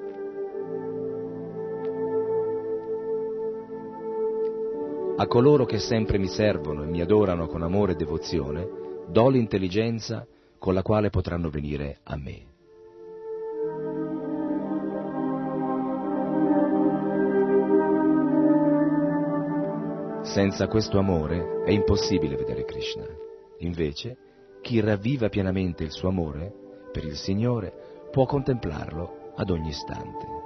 [5.21, 8.69] A coloro che sempre mi servono e mi adorano con amore e devozione,
[9.09, 10.25] do l'intelligenza
[10.61, 12.47] con la quale potranno venire a me.
[20.23, 23.05] Senza questo amore è impossibile vedere Krishna.
[23.59, 24.17] Invece,
[24.63, 26.53] chi ravviva pienamente il suo amore
[26.93, 30.38] per il Signore può contemplarlo ad ogni istante.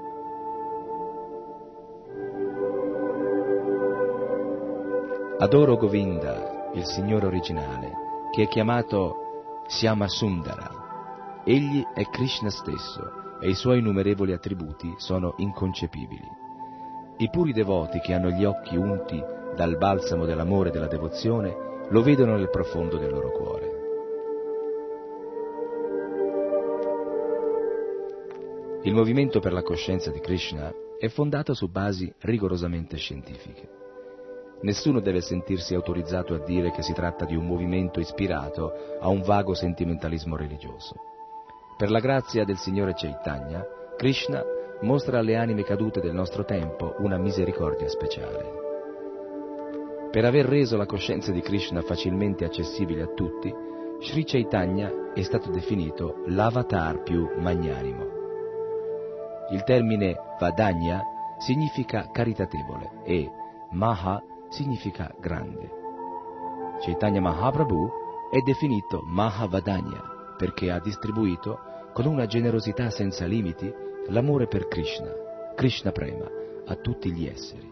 [5.43, 7.91] Adoro Govinda, il Signore originale,
[8.31, 11.43] che è chiamato Siama Sundara.
[11.45, 16.29] Egli è Krishna stesso e i suoi innumerevoli attributi sono inconcepibili.
[17.17, 19.21] I puri devoti che hanno gli occhi unti
[19.57, 21.57] dal balsamo dell'amore e della devozione
[21.89, 23.71] lo vedono nel profondo del loro cuore.
[28.85, 33.82] Il movimento per la coscienza di Krishna è fondato su basi rigorosamente scientifiche.
[34.63, 39.23] Nessuno deve sentirsi autorizzato a dire che si tratta di un movimento ispirato a un
[39.23, 40.95] vago sentimentalismo religioso.
[41.77, 43.67] Per la grazia del Signore Chaitanya,
[43.97, 44.43] Krishna
[44.83, 48.61] mostra alle anime cadute del nostro tempo una misericordia speciale.
[50.13, 53.53] Per aver reso la coscienza di Krishna facilmente accessibile a tutti,
[54.01, 58.21] Sri Chaitanya è stato definito l'avatar più magnanimo.
[59.51, 61.03] Il termine Vadanya
[61.39, 63.31] significa caritatevole e
[63.71, 64.23] Maha
[64.53, 65.81] significa grande.
[66.85, 67.91] Chaitanya Mahaprabhu
[68.31, 71.59] è definito Mahavadanya perché ha distribuito
[71.93, 73.73] con una generosità senza limiti
[74.09, 75.11] l'amore per Krishna,
[75.55, 76.27] Krishna Prema,
[76.67, 77.71] a tutti gli esseri.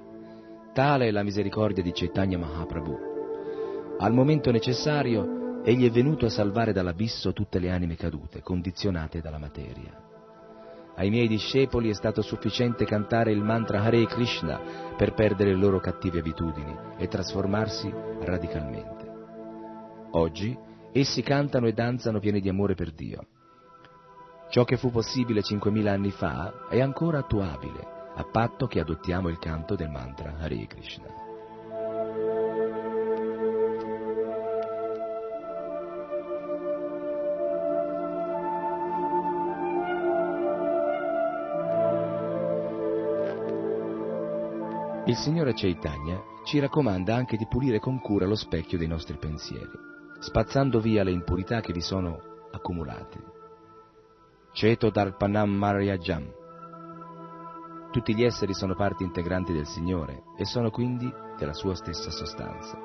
[0.72, 2.98] Tale è la misericordia di Chaitanya Mahaprabhu.
[3.98, 9.38] Al momento necessario, egli è venuto a salvare dall'abisso tutte le anime cadute, condizionate dalla
[9.38, 10.09] materia.
[11.00, 14.60] Ai miei discepoli è stato sufficiente cantare il mantra Hare Krishna
[14.98, 17.90] per perdere le loro cattive abitudini e trasformarsi
[18.20, 19.08] radicalmente.
[20.10, 20.54] Oggi
[20.92, 23.26] essi cantano e danzano pieni di amore per Dio.
[24.50, 29.38] Ciò che fu possibile 5.000 anni fa è ancora attuabile, a patto che adottiamo il
[29.38, 31.19] canto del mantra Hare Krishna.
[45.06, 49.70] Il Signore Chaitanya ci raccomanda anche di pulire con cura lo specchio dei nostri pensieri,
[50.20, 52.20] spazzando via le impurità che vi sono
[52.52, 53.18] accumulate.
[54.52, 56.30] Ceto Darpanam Maryajam.
[57.90, 62.78] Tutti gli esseri sono parti integranti del Signore e sono quindi della sua stessa sostanza.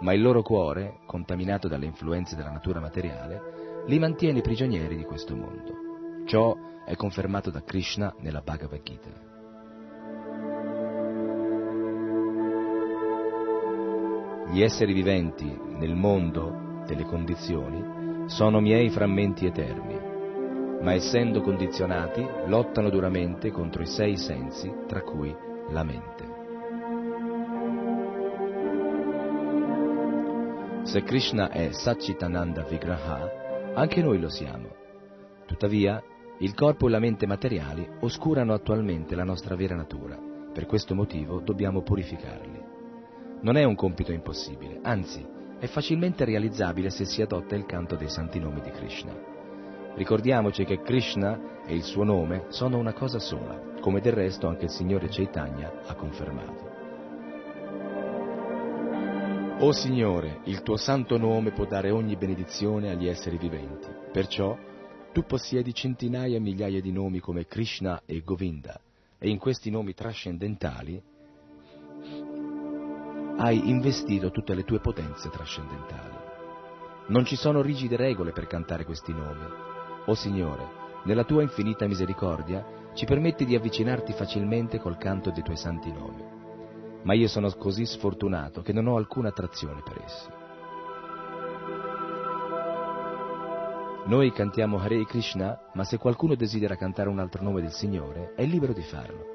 [0.00, 5.34] Ma il loro cuore, contaminato dalle influenze della natura materiale, li mantiene prigionieri di questo
[5.34, 5.72] mondo.
[6.26, 9.33] Ciò è confermato da Krishna nella Bhagavad Gita.
[14.50, 19.98] Gli esseri viventi nel mondo delle condizioni sono miei frammenti eterni,
[20.80, 25.34] ma essendo condizionati lottano duramente contro i sei sensi, tra cui
[25.70, 26.32] la mente.
[30.84, 34.68] Se Krishna è Satchitananda Vigraha, anche noi lo siamo.
[35.46, 36.02] Tuttavia,
[36.38, 40.18] il corpo e la mente materiali oscurano attualmente la nostra vera natura.
[40.52, 42.63] Per questo motivo dobbiamo purificarli.
[43.44, 45.22] Non è un compito impossibile, anzi
[45.58, 49.14] è facilmente realizzabile se si adotta il canto dei santi nomi di Krishna.
[49.96, 54.64] Ricordiamoci che Krishna e il suo nome sono una cosa sola, come del resto anche
[54.64, 56.72] il Signore Chaitanya ha confermato.
[59.58, 64.56] O Signore, il tuo santo nome può dare ogni benedizione agli esseri viventi, perciò
[65.12, 68.80] tu possiedi centinaia e migliaia di nomi come Krishna e Govinda,
[69.18, 71.12] e in questi nomi trascendentali
[73.36, 76.16] hai investito tutte le tue potenze trascendentali.
[77.08, 79.44] Non ci sono rigide regole per cantare questi nomi.
[80.06, 85.56] O Signore, nella tua infinita misericordia ci permetti di avvicinarti facilmente col canto dei tuoi
[85.56, 86.24] santi nomi.
[87.02, 90.28] Ma io sono così sfortunato che non ho alcuna attrazione per essi.
[94.06, 98.44] Noi cantiamo Hare Krishna, ma se qualcuno desidera cantare un altro nome del Signore, è
[98.44, 99.32] libero di farlo.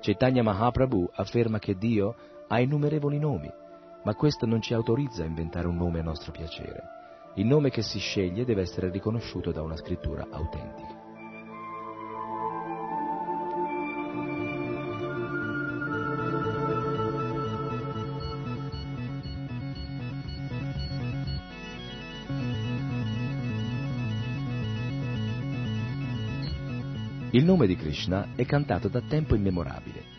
[0.00, 2.14] Chaitanya Mahaprabhu afferma che Dio
[2.48, 3.52] ha innumerevoli nomi,
[4.04, 6.82] ma questo non ci autorizza a inventare un nome a nostro piacere.
[7.34, 11.06] Il nome che si sceglie deve essere riconosciuto da una scrittura autentica.
[27.30, 30.17] Il nome di Krishna è cantato da tempo immemorabile.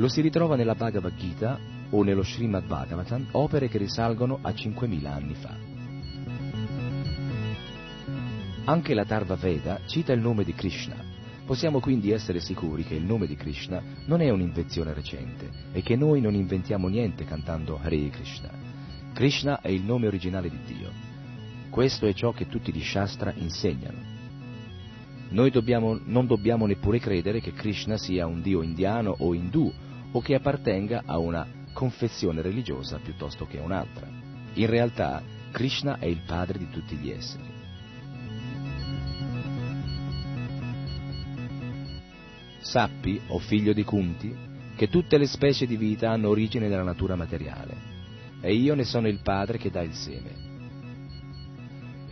[0.00, 1.58] Lo si ritrova nella Bhagavad Gita
[1.90, 5.54] o nello Srimad Bhagavatam, opere che risalgono a 5.000 anni fa.
[8.64, 10.96] Anche la Tarva Veda cita il nome di Krishna.
[11.44, 15.96] Possiamo quindi essere sicuri che il nome di Krishna non è un'invenzione recente e che
[15.96, 18.48] noi non inventiamo niente cantando Hare Krishna.
[19.12, 20.90] Krishna è il nome originale di Dio.
[21.68, 23.98] Questo è ciò che tutti gli Shastra insegnano.
[25.28, 29.70] Noi dobbiamo, non dobbiamo neppure credere che Krishna sia un dio indiano o indù
[30.12, 34.08] o che appartenga a una confessione religiosa piuttosto che a un'altra.
[34.54, 37.58] In realtà Krishna è il padre di tutti gli esseri.
[42.60, 44.36] Sappi, o figlio di Kunti,
[44.76, 47.74] che tutte le specie di vita hanno origine nella natura materiale,
[48.40, 50.49] e io ne sono il padre che dà il seme.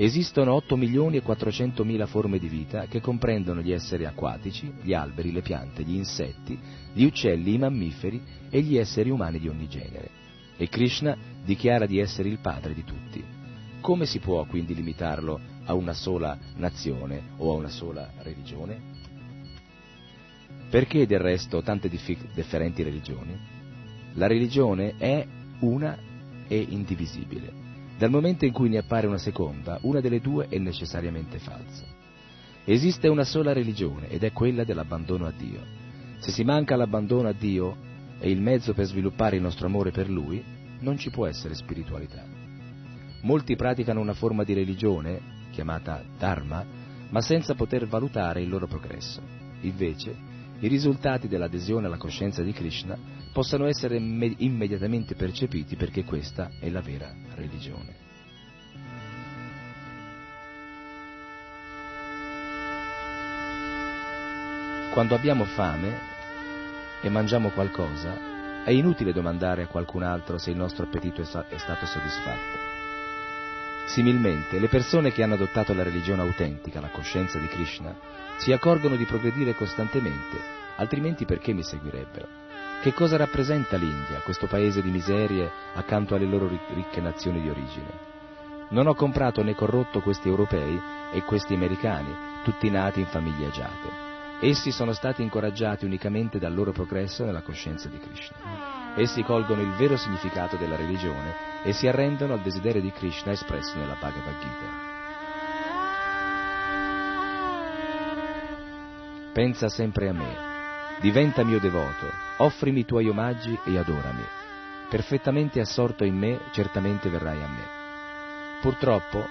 [0.00, 4.94] Esistono 8 milioni e 400 mila forme di vita che comprendono gli esseri acquatici, gli
[4.94, 6.56] alberi, le piante, gli insetti,
[6.92, 10.08] gli uccelli, i mammiferi e gli esseri umani di ogni genere.
[10.56, 13.24] E Krishna dichiara di essere il padre di tutti.
[13.80, 18.80] Come si può quindi limitarlo a una sola nazione o a una sola religione?
[20.70, 23.36] Perché del resto tante diffi- differenti religioni?
[24.14, 25.26] La religione è
[25.58, 25.98] una
[26.46, 27.67] e indivisibile.
[27.98, 31.84] Dal momento in cui ne appare una seconda, una delle due è necessariamente falsa.
[32.64, 35.60] Esiste una sola religione ed è quella dell'abbandono a Dio.
[36.20, 37.76] Se si manca l'abbandono a Dio
[38.20, 40.40] e il mezzo per sviluppare il nostro amore per Lui,
[40.78, 42.24] non ci può essere spiritualità.
[43.22, 46.64] Molti praticano una forma di religione, chiamata Dharma,
[47.08, 49.20] ma senza poter valutare il loro progresso.
[49.62, 50.14] Invece,
[50.60, 52.96] i risultati dell'adesione alla coscienza di Krishna
[53.38, 57.94] possano essere imme- immediatamente percepiti perché questa è la vera religione.
[64.90, 66.00] Quando abbiamo fame
[67.00, 71.24] e mangiamo qualcosa, è inutile domandare a qualcun altro se il nostro appetito è
[71.58, 72.58] stato soddisfatto.
[73.86, 77.96] Similmente, le persone che hanno adottato la religione autentica, la coscienza di Krishna,
[78.38, 80.36] si accorgono di progredire costantemente,
[80.74, 82.47] altrimenti perché mi seguirebbero?
[82.80, 87.50] Che cosa rappresenta l'India, questo paese di miserie accanto alle loro ric- ricche nazioni di
[87.50, 87.90] origine?
[88.68, 90.80] Non ho comprato né corrotto questi europei
[91.12, 92.14] e questi americani,
[92.44, 94.06] tutti nati in famiglie agiate.
[94.40, 98.94] Essi sono stati incoraggiati unicamente dal loro progresso nella coscienza di Krishna.
[98.94, 101.34] Essi colgono il vero significato della religione
[101.64, 104.86] e si arrendono al desiderio di Krishna espresso nella Bhagavad Gita.
[109.32, 110.36] Pensa sempre a me,
[111.00, 114.24] diventa mio devoto, offrimi i tuoi omaggi e adorami.
[114.88, 117.62] Perfettamente assorto in me, certamente verrai a me.
[118.60, 119.26] Purtroppo,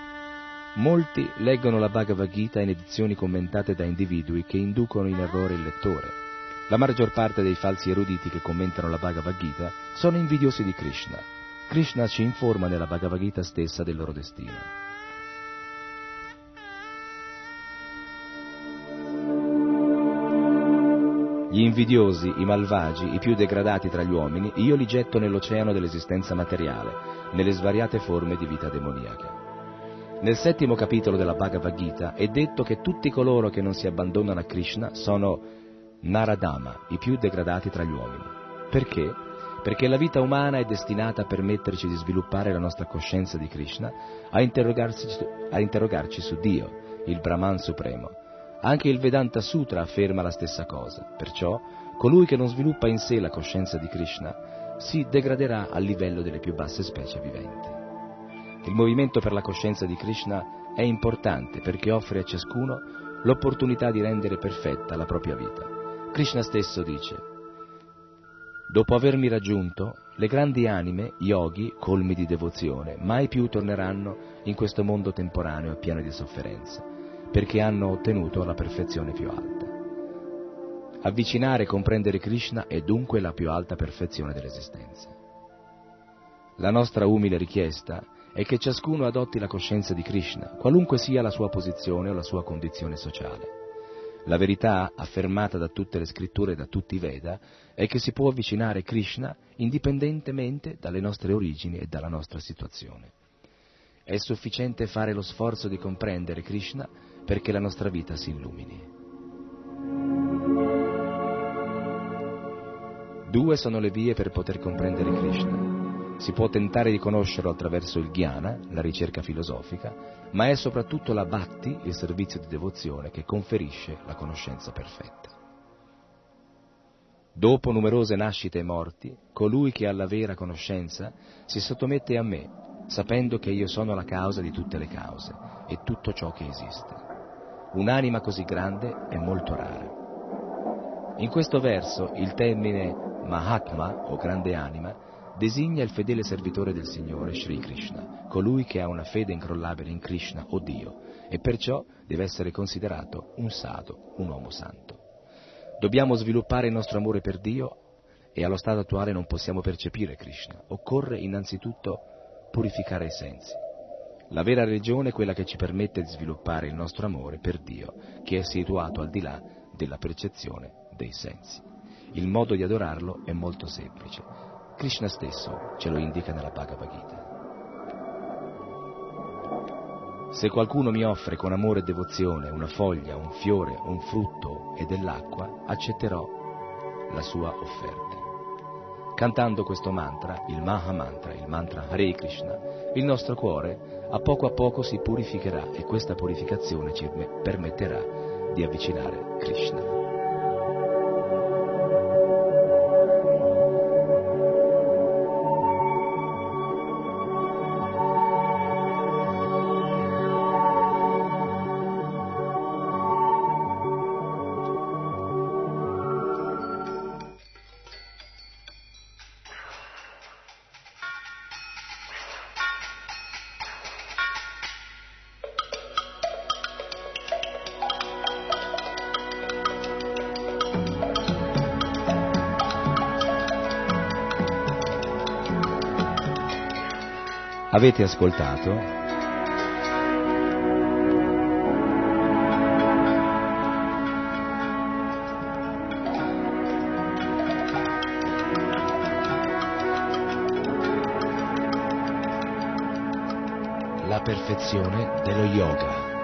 [0.75, 5.63] molti leggono la Bhagavad Gita in edizioni commentate da individui che inducono in errore il
[5.63, 6.25] lettore.
[6.69, 11.17] La maggior parte dei falsi eruditi che commentano la Bhagavad Gita sono invidiosi di Krishna.
[11.67, 14.76] Krishna ci informa nella Bhagavad Gita stessa del loro destino.
[21.57, 26.35] Gli invidiosi, i malvagi, i più degradati tra gli uomini, io li getto nell'oceano dell'esistenza
[26.35, 26.91] materiale,
[27.31, 30.19] nelle svariate forme di vita demoniaca.
[30.21, 34.39] Nel settimo capitolo della Bhagavad Gita è detto che tutti coloro che non si abbandonano
[34.39, 35.41] a Krishna sono
[36.01, 38.23] Naradama, i più degradati tra gli uomini.
[38.69, 39.11] Perché?
[39.63, 43.91] Perché la vita umana è destinata a permetterci di sviluppare la nostra coscienza di Krishna,
[44.29, 48.25] a a interrogarci su Dio, il Brahman Supremo.
[48.61, 51.59] Anche il Vedanta Sutra afferma la stessa cosa, perciò
[51.97, 56.39] colui che non sviluppa in sé la coscienza di Krishna si degraderà al livello delle
[56.39, 57.67] più basse specie viventi.
[58.65, 62.79] Il movimento per la coscienza di Krishna è importante perché offre a ciascuno
[63.23, 65.65] l'opportunità di rendere perfetta la propria vita.
[66.11, 67.15] Krishna stesso dice,
[68.69, 74.83] Dopo avermi raggiunto, le grandi anime, yogi, colmi di devozione, mai più torneranno in questo
[74.83, 76.83] mondo temporaneo e pieno di sofferenza,
[77.31, 79.65] perché hanno ottenuto la perfezione più alta.
[81.01, 85.09] Avvicinare e comprendere Krishna è dunque la più alta perfezione dell'esistenza.
[86.57, 91.29] La nostra umile richiesta è che ciascuno adotti la coscienza di Krishna, qualunque sia la
[91.29, 93.57] sua posizione o la sua condizione sociale.
[94.25, 97.39] La verità, affermata da tutte le scritture e da tutti i Veda,
[97.73, 103.11] è che si può avvicinare Krishna indipendentemente dalle nostre origini e dalla nostra situazione.
[104.03, 106.87] È sufficiente fare lo sforzo di comprendere Krishna
[107.27, 108.81] perché la nostra vita si illumini.
[113.29, 116.15] Due sono le vie per poter comprendere Krishna.
[116.19, 119.93] Si può tentare di conoscerlo attraverso il jnana, la ricerca filosofica,
[120.31, 125.29] ma è soprattutto la bhakti, il servizio di devozione, che conferisce la conoscenza perfetta.
[127.33, 131.11] Dopo numerose nascite e morti, colui che ha la vera conoscenza
[131.45, 135.35] si sottomette a me, sapendo che io sono la causa di tutte le cause
[135.67, 137.16] e tutto ciò che esiste.
[137.73, 141.15] Un'anima così grande è molto rara.
[141.17, 144.95] In questo verso il termine Mahatma o grande anima
[145.37, 149.99] designa il fedele servitore del Signore Sri Krishna, colui che ha una fede incrollabile in
[149.99, 154.97] Krishna o Dio e perciò deve essere considerato un sadhu, un uomo santo.
[155.79, 157.77] Dobbiamo sviluppare il nostro amore per Dio
[158.33, 160.63] e allo stato attuale non possiamo percepire Krishna.
[160.67, 161.99] Occorre innanzitutto
[162.51, 163.51] purificare i sensi.
[164.31, 167.93] La vera religione è quella che ci permette di sviluppare il nostro amore per Dio,
[168.23, 169.41] che è situato al di là
[169.73, 171.61] della percezione dei sensi.
[172.11, 174.21] Il modo di adorarlo è molto semplice.
[174.75, 177.25] Krishna stesso ce lo indica nella Bhagavad Gita.
[180.31, 184.85] Se qualcuno mi offre con amore e devozione una foglia, un fiore, un frutto e
[184.85, 186.27] dell'acqua, accetterò
[187.13, 188.25] la sua offerta.
[189.15, 192.55] Cantando questo mantra, il Maha Mantra, il mantra Hare Krishna,
[192.93, 197.09] il nostro cuore a poco a poco si purificherà e questa purificazione ci
[197.43, 198.01] permetterà
[198.53, 200.06] di avvicinare Krishna.
[237.77, 238.73] Avete ascoltato
[254.07, 256.16] La perfezione dello yoga.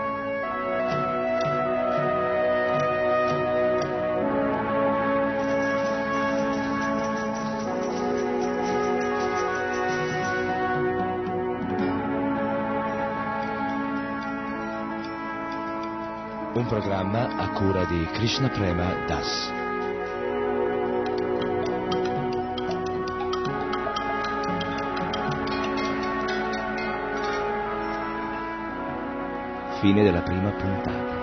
[16.73, 19.51] Programma a cura di Krishna Prema Das.
[29.81, 31.22] Fine della prima puntata.